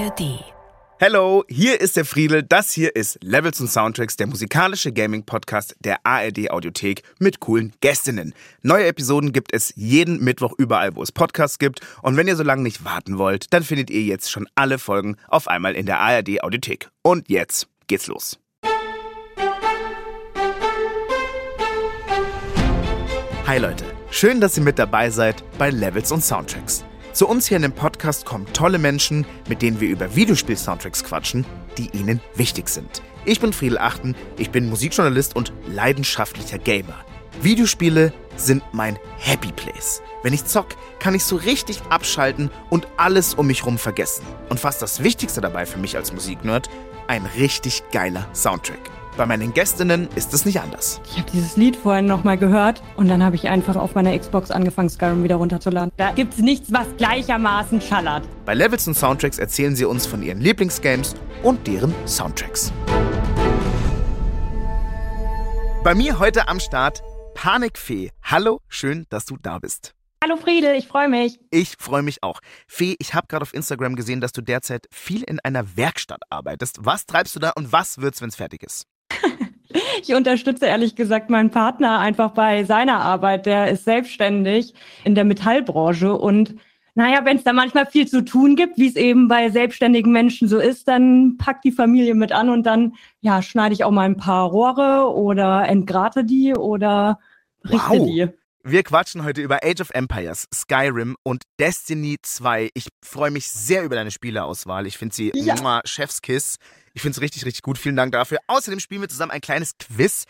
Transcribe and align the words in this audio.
ARD. 0.00 0.42
Hello, 0.98 1.44
hier 1.48 1.80
ist 1.80 1.96
der 1.96 2.06
Friedel. 2.06 2.42
Das 2.42 2.70
hier 2.72 2.96
ist 2.96 3.18
Levels 3.22 3.60
und 3.60 3.68
Soundtracks, 3.68 4.16
der 4.16 4.28
musikalische 4.28 4.92
Gaming-Podcast 4.92 5.76
der 5.80 5.98
ARD 6.04 6.50
Audiothek 6.50 7.02
mit 7.18 7.40
coolen 7.40 7.72
Gästinnen. 7.80 8.32
Neue 8.62 8.86
Episoden 8.86 9.32
gibt 9.32 9.52
es 9.52 9.74
jeden 9.76 10.22
Mittwoch 10.24 10.54
überall, 10.56 10.96
wo 10.96 11.02
es 11.02 11.12
Podcasts 11.12 11.58
gibt. 11.58 11.80
Und 12.02 12.16
wenn 12.16 12.28
ihr 12.28 12.36
so 12.36 12.42
lange 12.42 12.62
nicht 12.62 12.84
warten 12.84 13.18
wollt, 13.18 13.52
dann 13.52 13.62
findet 13.62 13.90
ihr 13.90 14.02
jetzt 14.02 14.30
schon 14.30 14.48
alle 14.54 14.78
Folgen 14.78 15.16
auf 15.28 15.48
einmal 15.48 15.74
in 15.74 15.84
der 15.84 15.98
ARD 16.00 16.42
Audiothek. 16.42 16.88
Und 17.02 17.28
jetzt 17.28 17.68
geht's 17.86 18.06
los. 18.06 18.38
Hi 23.46 23.58
Leute, 23.58 23.84
schön, 24.10 24.40
dass 24.40 24.56
ihr 24.56 24.62
mit 24.62 24.78
dabei 24.78 25.10
seid 25.10 25.42
bei 25.58 25.70
Levels 25.70 26.10
und 26.12 26.24
Soundtracks. 26.24 26.84
Zu 27.12 27.26
uns 27.26 27.48
hier 27.48 27.56
in 27.56 27.62
dem 27.62 27.72
Podcast 27.72 28.24
kommen 28.24 28.46
tolle 28.52 28.78
Menschen, 28.78 29.26
mit 29.48 29.62
denen 29.62 29.80
wir 29.80 29.88
über 29.88 30.14
Videospiel-Soundtracks 30.14 31.02
quatschen, 31.02 31.44
die 31.76 31.90
ihnen 31.90 32.20
wichtig 32.36 32.68
sind. 32.68 33.02
Ich 33.24 33.40
bin 33.40 33.52
Friedel 33.52 33.78
Achten, 33.78 34.14
ich 34.38 34.50
bin 34.50 34.70
Musikjournalist 34.70 35.34
und 35.34 35.52
leidenschaftlicher 35.66 36.58
Gamer. 36.58 37.04
Videospiele 37.42 38.12
sind 38.36 38.62
mein 38.72 38.96
Happy 39.18 39.50
Place. 39.52 40.02
Wenn 40.22 40.32
ich 40.32 40.44
zock, 40.44 40.68
kann 41.00 41.14
ich 41.14 41.24
so 41.24 41.36
richtig 41.36 41.80
abschalten 41.88 42.50
und 42.70 42.86
alles 42.96 43.34
um 43.34 43.48
mich 43.48 43.66
rum 43.66 43.76
vergessen. 43.76 44.24
Und 44.48 44.60
fast 44.60 44.80
das 44.80 45.02
Wichtigste 45.02 45.40
dabei 45.40 45.66
für 45.66 45.78
mich 45.78 45.96
als 45.96 46.12
Musiknerd, 46.12 46.70
ein 47.08 47.26
richtig 47.36 47.82
geiler 47.90 48.28
Soundtrack. 48.34 48.99
Bei 49.20 49.26
meinen 49.26 49.52
Gästinnen 49.52 50.08
ist 50.14 50.32
es 50.32 50.46
nicht 50.46 50.62
anders. 50.62 50.98
Ich 51.10 51.18
habe 51.18 51.30
dieses 51.30 51.58
Lied 51.58 51.76
vorhin 51.76 52.06
nochmal 52.06 52.38
gehört 52.38 52.82
und 52.96 53.06
dann 53.08 53.22
habe 53.22 53.36
ich 53.36 53.48
einfach 53.48 53.76
auf 53.76 53.94
meiner 53.94 54.18
Xbox 54.18 54.50
angefangen, 54.50 54.88
Skyrim 54.88 55.22
wieder 55.22 55.36
runterzuladen. 55.36 55.92
Da 55.98 56.12
gibt's 56.12 56.38
nichts, 56.38 56.72
was 56.72 56.86
gleichermaßen 56.96 57.82
schallert. 57.82 58.26
Bei 58.46 58.54
Levels 58.54 58.88
und 58.88 58.94
Soundtracks 58.94 59.38
erzählen 59.38 59.76
sie 59.76 59.84
uns 59.84 60.06
von 60.06 60.22
ihren 60.22 60.40
Lieblingsgames 60.40 61.16
und 61.42 61.66
deren 61.66 61.92
Soundtracks. 62.06 62.72
Bei 65.84 65.94
mir 65.94 66.18
heute 66.18 66.48
am 66.48 66.58
Start 66.58 67.02
Panikfee. 67.34 68.12
Hallo, 68.22 68.62
schön, 68.68 69.04
dass 69.10 69.26
du 69.26 69.36
da 69.36 69.58
bist. 69.58 69.94
Hallo 70.24 70.36
Friedel, 70.38 70.74
ich 70.76 70.88
freue 70.88 71.10
mich. 71.10 71.38
Ich 71.50 71.76
freue 71.78 72.02
mich 72.02 72.22
auch. 72.22 72.40
Fee, 72.66 72.96
ich 72.98 73.12
habe 73.12 73.26
gerade 73.26 73.42
auf 73.42 73.52
Instagram 73.52 73.96
gesehen, 73.96 74.22
dass 74.22 74.32
du 74.32 74.40
derzeit 74.40 74.86
viel 74.90 75.22
in 75.24 75.40
einer 75.40 75.76
Werkstatt 75.76 76.22
arbeitest. 76.30 76.78
Was 76.80 77.04
treibst 77.04 77.36
du 77.36 77.38
da 77.38 77.50
und 77.50 77.70
was 77.70 77.98
wird's, 77.98 78.22
wenn's 78.22 78.36
fertig 78.36 78.62
ist? 78.62 78.86
Ich 80.02 80.14
unterstütze 80.14 80.66
ehrlich 80.66 80.96
gesagt 80.96 81.30
meinen 81.30 81.50
Partner 81.50 82.00
einfach 82.00 82.32
bei 82.32 82.64
seiner 82.64 83.00
Arbeit. 83.00 83.46
Der 83.46 83.70
ist 83.70 83.84
selbstständig 83.84 84.74
in 85.04 85.14
der 85.14 85.24
Metallbranche 85.24 86.12
und 86.16 86.56
naja, 86.96 87.24
wenn 87.24 87.36
es 87.36 87.44
da 87.44 87.52
manchmal 87.52 87.86
viel 87.86 88.08
zu 88.08 88.24
tun 88.24 88.56
gibt, 88.56 88.76
wie 88.76 88.88
es 88.88 88.96
eben 88.96 89.28
bei 89.28 89.48
selbstständigen 89.48 90.10
Menschen 90.10 90.48
so 90.48 90.58
ist, 90.58 90.88
dann 90.88 91.36
packt 91.38 91.64
die 91.64 91.70
Familie 91.70 92.16
mit 92.16 92.32
an 92.32 92.50
und 92.50 92.64
dann 92.64 92.94
ja 93.20 93.42
schneide 93.42 93.74
ich 93.74 93.84
auch 93.84 93.92
mal 93.92 94.02
ein 94.06 94.16
paar 94.16 94.48
Rohre 94.48 95.14
oder 95.14 95.68
entgrate 95.68 96.24
die 96.24 96.52
oder 96.54 97.20
richte 97.64 97.90
Wow. 97.90 98.06
die. 98.06 98.28
Wir 98.62 98.82
quatschen 98.82 99.24
heute 99.24 99.40
über 99.40 99.60
Age 99.64 99.80
of 99.80 99.90
Empires, 99.90 100.46
Skyrim 100.52 101.16
und 101.22 101.44
Destiny 101.58 102.16
2. 102.20 102.70
Ich 102.74 102.88
freue 103.02 103.30
mich 103.30 103.48
sehr 103.48 103.84
über 103.84 103.94
deine 103.94 104.10
Spieleauswahl. 104.10 104.86
Ich 104.86 104.98
finde 104.98 105.14
sie 105.14 105.32
Ja. 105.34 105.80
Chefskiss. 105.86 106.56
Ich 106.94 107.02
finde 107.02 107.16
es 107.16 107.20
richtig, 107.20 107.44
richtig 107.44 107.62
gut. 107.62 107.78
Vielen 107.78 107.96
Dank 107.96 108.12
dafür. 108.12 108.38
Außerdem 108.46 108.80
spielen 108.80 109.00
wir 109.00 109.08
zusammen 109.08 109.30
ein 109.32 109.40
kleines 109.40 109.76
Quiz. 109.78 110.24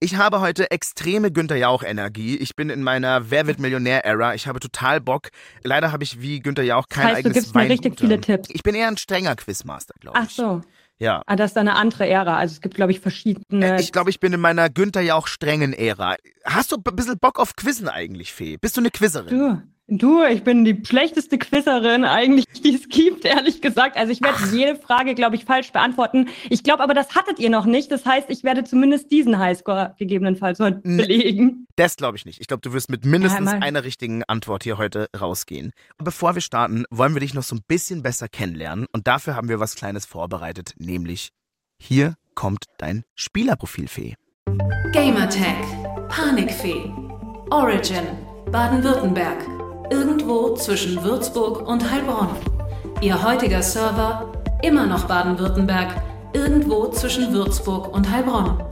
Ich 0.00 0.14
habe 0.16 0.40
heute 0.40 0.70
extreme 0.70 1.32
Günther 1.32 1.56
Jauch-Energie. 1.56 2.36
Ich 2.36 2.54
bin 2.54 2.70
in 2.70 2.82
meiner 2.84 3.30
Wer 3.30 3.46
wird 3.48 3.58
Millionär-Ära. 3.58 4.34
Ich 4.34 4.46
habe 4.46 4.60
total 4.60 5.00
Bock. 5.00 5.30
Leider 5.64 5.90
habe 5.90 6.04
ich 6.04 6.20
wie 6.20 6.38
Günther 6.40 6.62
Jauch 6.62 6.88
kein 6.88 7.08
Das 7.08 7.16
heißt, 7.16 7.24
du 7.24 7.28
eigenes 7.30 7.42
gibst 7.44 7.54
mir 7.54 7.68
richtig 7.68 7.98
viele 7.98 8.20
Tipps. 8.20 8.48
Ich 8.52 8.62
bin 8.62 8.76
eher 8.76 8.86
ein 8.86 8.96
strenger 8.96 9.34
Quizmaster, 9.34 9.94
glaube 9.98 10.18
ich. 10.18 10.24
Ach 10.24 10.30
so. 10.30 10.60
Ja. 11.00 11.22
Ah, 11.26 11.36
das 11.36 11.52
ist 11.52 11.56
eine 11.56 11.74
andere 11.74 12.08
Ära. 12.08 12.36
Also 12.38 12.54
es 12.54 12.60
gibt, 12.60 12.74
glaube 12.76 12.92
ich, 12.92 13.00
verschiedene. 13.00 13.76
Äh, 13.76 13.80
Ich 13.80 13.90
glaube, 13.92 14.10
ich 14.10 14.20
bin 14.20 14.32
in 14.32 14.40
meiner 14.40 14.70
Günther 14.70 15.00
Jauch 15.00 15.26
strengen 15.26 15.72
Ära. 15.72 16.16
Hast 16.44 16.70
du 16.72 16.76
ein 16.76 16.96
bisschen 16.96 17.18
Bock 17.18 17.38
auf 17.40 17.56
Quizzen 17.56 17.88
eigentlich, 17.88 18.32
Fee? 18.32 18.56
Bist 18.56 18.76
du 18.76 18.80
eine 18.80 18.90
Quizzerin? 18.90 19.36
Du, 19.36 19.62
du, 19.88 20.22
ich 20.24 20.44
bin 20.44 20.64
die 20.64 20.80
schlechteste 20.84 21.38
Quizzerin 21.38 22.04
eigentlich, 22.04 22.44
die 22.64 22.74
es 22.74 22.88
gibt, 22.88 23.24
ehrlich 23.24 23.60
gesagt. 23.60 23.96
Also 23.96 24.12
ich 24.12 24.20
werde 24.20 24.38
jede 24.54 24.76
Frage, 24.76 25.14
glaube 25.14 25.36
ich, 25.36 25.44
falsch 25.44 25.72
beantworten. 25.72 26.28
Ich 26.50 26.62
glaube 26.62 26.82
aber, 26.82 26.94
das 26.94 27.14
hattet 27.14 27.38
ihr 27.38 27.50
noch 27.50 27.64
nicht. 27.66 27.90
Das 27.90 28.04
heißt, 28.06 28.30
ich 28.30 28.44
werde 28.44 28.64
zumindest 28.64 29.10
diesen 29.10 29.38
Highscore 29.38 29.94
gegebenenfalls 29.98 30.60
heute 30.60 30.80
Nee. 30.84 31.02
belegen. 31.02 31.66
Das 31.76 31.96
glaube 31.96 32.16
ich 32.16 32.24
nicht. 32.26 32.40
Ich 32.40 32.46
glaube, 32.46 32.60
du 32.60 32.72
wirst 32.72 32.90
mit 32.90 33.04
mindestens 33.04 33.50
Ja, 33.52 33.58
einer 33.58 33.84
richtigen 33.84 34.22
Antwort 34.24 34.64
hier 34.64 34.78
heute 34.78 35.08
rausgehen. 35.18 35.72
Bevor 35.98 36.34
wir 36.34 36.42
starten, 36.42 36.84
wollen 36.90 37.14
wir 37.14 37.20
dich 37.20 37.34
noch 37.34 37.42
so 37.42 37.56
ein 37.56 37.62
bisschen 37.66 38.02
besser 38.02 38.28
kennenlernen. 38.28 38.86
Und 38.92 39.06
dafür 39.06 39.34
haben 39.36 39.48
wir 39.48 39.60
was 39.60 39.74
Kleines 39.74 40.04
vorbereitet, 40.06 40.74
nämlich 40.78 41.30
hier 41.80 42.14
kommt 42.34 42.64
dein 42.78 43.04
Spielerprofil, 43.14 43.88
Fee. 43.88 44.14
Gamertag. 44.92 45.56
Panikfee. 46.08 46.90
Origin. 47.50 48.04
Baden-Württemberg. 48.50 49.57
Irgendwo 49.90 50.54
zwischen 50.54 51.02
Würzburg 51.02 51.66
und 51.66 51.90
Heilbronn. 51.90 52.28
Ihr 53.00 53.22
heutiger 53.22 53.62
Server. 53.62 54.32
Immer 54.62 54.86
noch 54.86 55.04
Baden-Württemberg. 55.04 56.02
Irgendwo 56.34 56.88
zwischen 56.88 57.32
Würzburg 57.32 57.94
und 57.94 58.10
Heilbronn. 58.10 58.62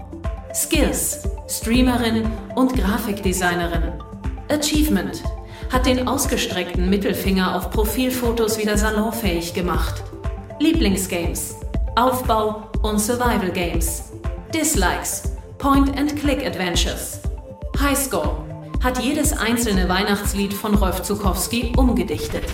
Skills. 0.54 1.22
Streamerin 1.48 2.30
und 2.54 2.74
Grafikdesignerin. 2.74 3.94
Achievement. 4.50 5.22
Hat 5.72 5.86
den 5.86 6.06
ausgestreckten 6.06 6.90
Mittelfinger 6.90 7.56
auf 7.56 7.70
Profilfotos 7.70 8.58
wieder 8.58 8.76
salonfähig 8.76 9.54
gemacht. 9.54 10.02
Lieblingsgames. 10.58 11.56
Aufbau 11.96 12.70
und 12.82 13.00
Survival 13.00 13.50
Games. 13.52 14.12
Dislikes. 14.52 15.22
Point-and-Click-Adventures. 15.58 17.20
Highscore. 17.80 18.45
Hat 18.86 19.02
jedes 19.02 19.32
einzelne 19.32 19.88
Weihnachtslied 19.88 20.54
von 20.54 20.76
Rolf 20.76 21.02
Zukowski 21.02 21.72
umgedichtet. 21.76 22.44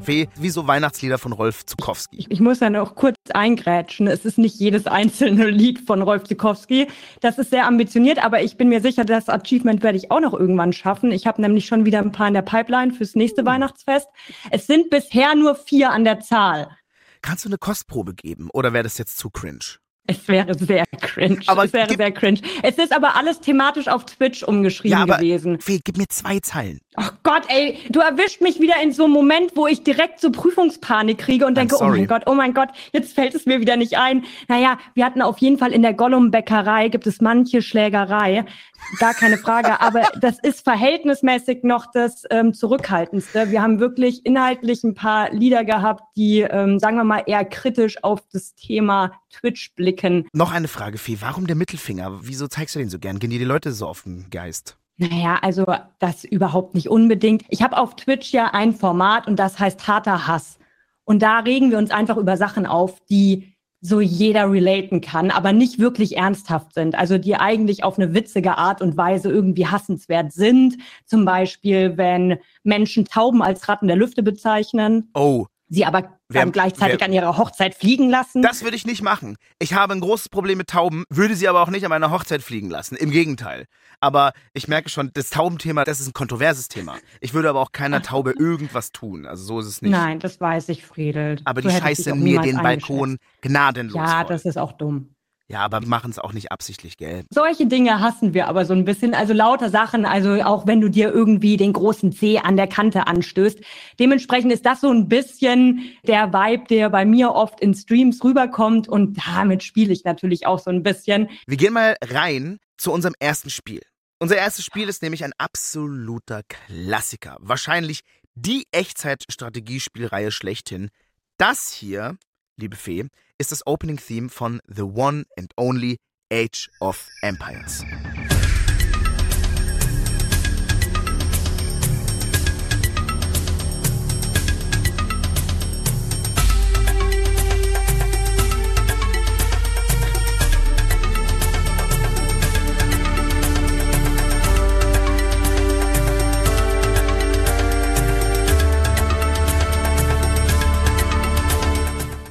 Fee, 0.00 0.26
wieso 0.36 0.66
Weihnachtslieder 0.66 1.18
von 1.18 1.34
Rolf 1.34 1.66
Zukowski? 1.66 2.16
Ich, 2.16 2.30
ich 2.30 2.40
muss 2.40 2.60
dann 2.60 2.74
auch 2.74 2.94
kurz 2.94 3.18
eingrätschen. 3.34 4.06
Es 4.06 4.24
ist 4.24 4.38
nicht 4.38 4.58
jedes 4.58 4.86
einzelne 4.86 5.50
Lied 5.50 5.80
von 5.80 6.00
Rolf 6.00 6.24
Zukowski. 6.24 6.88
Das 7.20 7.36
ist 7.36 7.50
sehr 7.50 7.66
ambitioniert, 7.66 8.24
aber 8.24 8.42
ich 8.42 8.56
bin 8.56 8.70
mir 8.70 8.80
sicher, 8.80 9.04
das 9.04 9.28
Achievement 9.28 9.82
werde 9.82 9.98
ich 9.98 10.10
auch 10.10 10.20
noch 10.20 10.32
irgendwann 10.32 10.72
schaffen. 10.72 11.12
Ich 11.12 11.26
habe 11.26 11.42
nämlich 11.42 11.66
schon 11.66 11.84
wieder 11.84 11.98
ein 11.98 12.12
paar 12.12 12.28
in 12.28 12.34
der 12.34 12.40
Pipeline 12.40 12.94
fürs 12.94 13.14
nächste 13.14 13.44
Weihnachtsfest. 13.44 14.08
Es 14.50 14.66
sind 14.66 14.88
bisher 14.88 15.34
nur 15.34 15.54
vier 15.54 15.90
an 15.90 16.04
der 16.04 16.20
Zahl. 16.20 16.70
Kannst 17.20 17.44
du 17.44 17.50
eine 17.50 17.58
Kostprobe 17.58 18.14
geben 18.14 18.48
oder 18.54 18.72
wäre 18.72 18.84
das 18.84 18.96
jetzt 18.96 19.18
zu 19.18 19.28
cringe? 19.28 19.81
Es 20.06 20.26
wäre 20.26 20.52
sehr 20.54 20.84
cringe. 21.00 21.38
Aber 21.46 21.64
es 21.64 21.72
wäre 21.72 21.86
gib- 21.86 21.98
sehr 21.98 22.10
cringe. 22.10 22.40
Es 22.62 22.76
ist 22.76 22.92
aber 22.94 23.14
alles 23.14 23.40
thematisch 23.40 23.86
auf 23.86 24.04
Twitch 24.04 24.42
umgeschrieben 24.42 24.98
Ja, 24.98 25.02
aber 25.04 25.16
gewesen. 25.18 25.60
Fee, 25.60 25.80
gib 25.82 25.96
mir 25.96 26.08
zwei 26.08 26.40
Zeilen. 26.40 26.80
Ach 26.96 27.14
Gott, 27.22 27.44
ey, 27.48 27.78
du 27.88 28.00
erwischt 28.00 28.40
mich 28.42 28.60
wieder 28.60 28.74
in 28.82 28.92
so 28.92 29.04
einem 29.04 29.12
Moment, 29.14 29.52
wo 29.54 29.66
ich 29.66 29.82
direkt 29.84 30.20
so 30.20 30.30
Prüfungspanik 30.30 31.18
kriege 31.18 31.46
und 31.46 31.52
I'm 31.52 31.60
denke, 31.60 31.76
oh 31.76 31.78
sorry. 31.78 32.00
mein 32.00 32.06
Gott, 32.08 32.22
oh 32.26 32.34
mein 32.34 32.52
Gott, 32.52 32.68
jetzt 32.92 33.14
fällt 33.14 33.34
es 33.34 33.46
mir 33.46 33.60
wieder 33.60 33.76
nicht 33.76 33.96
ein. 33.96 34.24
Naja, 34.48 34.78
wir 34.94 35.04
hatten 35.06 35.22
auf 35.22 35.38
jeden 35.38 35.56
Fall 35.56 35.72
in 35.72 35.82
der 35.82 35.94
Gollum-Bäckerei 35.94 36.88
gibt 36.88 37.06
es 37.06 37.20
manche 37.20 37.62
Schlägerei. 37.62 38.44
Gar 38.98 39.14
keine 39.14 39.38
Frage, 39.38 39.80
aber 39.80 40.02
das 40.20 40.38
ist 40.38 40.64
verhältnismäßig 40.64 41.62
noch 41.62 41.86
das 41.92 42.24
ähm, 42.30 42.52
Zurückhaltendste. 42.52 43.50
Wir 43.50 43.62
haben 43.62 43.80
wirklich 43.80 44.24
inhaltlich 44.26 44.84
ein 44.84 44.94
paar 44.94 45.32
Lieder 45.32 45.64
gehabt, 45.64 46.02
die, 46.16 46.40
ähm, 46.40 46.78
sagen 46.78 46.96
wir 46.96 47.04
mal, 47.04 47.22
eher 47.26 47.44
kritisch 47.44 48.02
auf 48.04 48.20
das 48.32 48.54
Thema 48.54 49.12
Twitch 49.30 49.74
blicken. 49.74 50.26
Noch 50.32 50.52
eine 50.52 50.68
Frage, 50.68 50.98
Fee. 50.98 51.18
Warum 51.20 51.46
der 51.46 51.56
Mittelfinger? 51.56 52.20
Wieso 52.22 52.48
zeigst 52.48 52.74
du 52.74 52.80
den 52.80 52.90
so 52.90 52.98
gern? 52.98 53.18
Gehen 53.18 53.30
dir 53.30 53.38
die 53.38 53.44
Leute 53.44 53.72
so 53.72 53.86
auf 53.86 54.02
den 54.02 54.28
Geist? 54.30 54.76
Naja, 54.98 55.38
also 55.40 55.66
das 55.98 56.24
überhaupt 56.24 56.74
nicht 56.74 56.88
unbedingt. 56.88 57.44
Ich 57.48 57.62
habe 57.62 57.78
auf 57.78 57.96
Twitch 57.96 58.32
ja 58.32 58.48
ein 58.52 58.74
Format 58.74 59.26
und 59.26 59.36
das 59.36 59.58
heißt 59.58 59.88
harter 59.88 60.26
Hass. 60.26 60.58
Und 61.04 61.22
da 61.22 61.40
regen 61.40 61.70
wir 61.70 61.78
uns 61.78 61.90
einfach 61.90 62.16
über 62.16 62.36
Sachen 62.36 62.66
auf, 62.66 63.00
die 63.10 63.51
so 63.82 64.00
jeder 64.00 64.50
relaten 64.50 65.00
kann, 65.00 65.30
aber 65.30 65.52
nicht 65.52 65.80
wirklich 65.80 66.16
ernsthaft 66.16 66.72
sind. 66.72 66.94
Also 66.94 67.18
die 67.18 67.34
eigentlich 67.34 67.82
auf 67.82 67.98
eine 67.98 68.14
witzige 68.14 68.56
Art 68.56 68.80
und 68.80 68.96
Weise 68.96 69.28
irgendwie 69.28 69.66
hassenswert 69.66 70.32
sind. 70.32 70.78
Zum 71.04 71.24
Beispiel, 71.24 71.98
wenn 71.98 72.38
Menschen 72.62 73.04
Tauben 73.04 73.42
als 73.42 73.68
Ratten 73.68 73.88
der 73.88 73.96
Lüfte 73.96 74.22
bezeichnen, 74.22 75.10
Oh, 75.14 75.46
sie 75.72 75.84
aber 75.86 76.18
Wer- 76.28 76.42
dann 76.42 76.52
gleichzeitig 76.52 77.00
wer- 77.00 77.06
an 77.06 77.12
ihrer 77.12 77.36
Hochzeit 77.38 77.74
fliegen 77.74 78.08
lassen. 78.10 78.42
Das 78.42 78.62
würde 78.62 78.76
ich 78.76 78.86
nicht 78.86 79.02
machen. 79.02 79.36
Ich 79.58 79.74
habe 79.74 79.94
ein 79.94 80.00
großes 80.00 80.28
Problem 80.28 80.58
mit 80.58 80.68
Tauben, 80.68 81.04
würde 81.10 81.34
sie 81.34 81.48
aber 81.48 81.62
auch 81.62 81.70
nicht 81.70 81.84
an 81.84 81.90
meiner 81.90 82.10
Hochzeit 82.10 82.42
fliegen 82.42 82.70
lassen. 82.70 82.94
Im 82.96 83.10
Gegenteil. 83.10 83.66
Aber 84.00 84.32
ich 84.52 84.68
merke 84.68 84.88
schon, 84.90 85.10
das 85.14 85.30
Taubenthema, 85.30 85.84
das 85.84 86.00
ist 86.00 86.08
ein 86.08 86.12
kontroverses 86.12 86.68
Thema. 86.68 86.96
Ich 87.20 87.34
würde 87.34 87.48
aber 87.48 87.60
auch 87.60 87.72
keiner 87.72 88.02
Taube 88.02 88.34
irgendwas 88.38 88.92
tun. 88.92 89.26
Also 89.26 89.44
so 89.44 89.60
ist 89.60 89.66
es 89.66 89.82
nicht. 89.82 89.92
Nein, 89.92 90.18
das 90.18 90.40
weiß 90.40 90.68
ich, 90.70 90.84
Friedel. 90.84 91.40
Aber 91.44 91.62
So 91.62 91.68
die 91.68 91.74
scheiße 91.76 92.14
mir 92.14 92.40
den. 92.40 92.56
Balkon 92.56 93.18
gnadenlos 93.40 93.94
Ja, 93.96 94.20
voll. 94.20 94.26
das 94.34 94.44
ist 94.44 94.58
auch 94.58 94.72
dumm. 94.72 95.14
Ja, 95.52 95.60
aber 95.60 95.82
machen 95.82 96.10
es 96.10 96.18
auch 96.18 96.32
nicht 96.32 96.50
absichtlich, 96.50 96.96
gell? 96.96 97.24
Solche 97.28 97.66
Dinge 97.66 98.00
hassen 98.00 98.32
wir 98.32 98.48
aber 98.48 98.64
so 98.64 98.72
ein 98.72 98.86
bisschen. 98.86 99.12
Also 99.14 99.34
lauter 99.34 99.68
Sachen, 99.68 100.06
also 100.06 100.42
auch 100.42 100.66
wenn 100.66 100.80
du 100.80 100.88
dir 100.88 101.12
irgendwie 101.12 101.58
den 101.58 101.74
großen 101.74 102.10
C 102.10 102.38
an 102.38 102.56
der 102.56 102.68
Kante 102.68 103.06
anstößt. 103.06 103.60
Dementsprechend 104.00 104.50
ist 104.50 104.64
das 104.64 104.80
so 104.80 104.90
ein 104.90 105.08
bisschen 105.08 105.92
der 106.06 106.32
Vibe, 106.32 106.64
der 106.70 106.88
bei 106.88 107.04
mir 107.04 107.32
oft 107.32 107.60
in 107.60 107.74
Streams 107.74 108.24
rüberkommt 108.24 108.88
und 108.88 109.18
damit 109.26 109.62
spiele 109.62 109.92
ich 109.92 110.04
natürlich 110.04 110.46
auch 110.46 110.58
so 110.58 110.70
ein 110.70 110.82
bisschen. 110.82 111.28
Wir 111.46 111.58
gehen 111.58 111.74
mal 111.74 111.96
rein 112.02 112.56
zu 112.78 112.90
unserem 112.90 113.14
ersten 113.20 113.50
Spiel. 113.50 113.82
Unser 114.20 114.36
erstes 114.36 114.64
Spiel 114.64 114.88
ist 114.88 115.02
nämlich 115.02 115.22
ein 115.22 115.34
absoluter 115.36 116.40
Klassiker. 116.48 117.36
Wahrscheinlich 117.40 118.00
die 118.34 118.64
Echtzeit-Strategiespielreihe 118.70 120.30
schlechthin. 120.30 120.88
Das 121.36 121.72
hier, 121.72 122.16
liebe 122.62 122.76
Fee, 122.76 123.06
ist 123.38 123.52
das 123.52 123.66
Opening 123.66 123.98
Theme 123.98 124.30
von 124.30 124.60
The 124.66 124.82
One 124.82 125.24
and 125.36 125.52
Only 125.56 125.98
Age 126.32 126.70
of 126.80 127.08
Empires. 127.20 127.84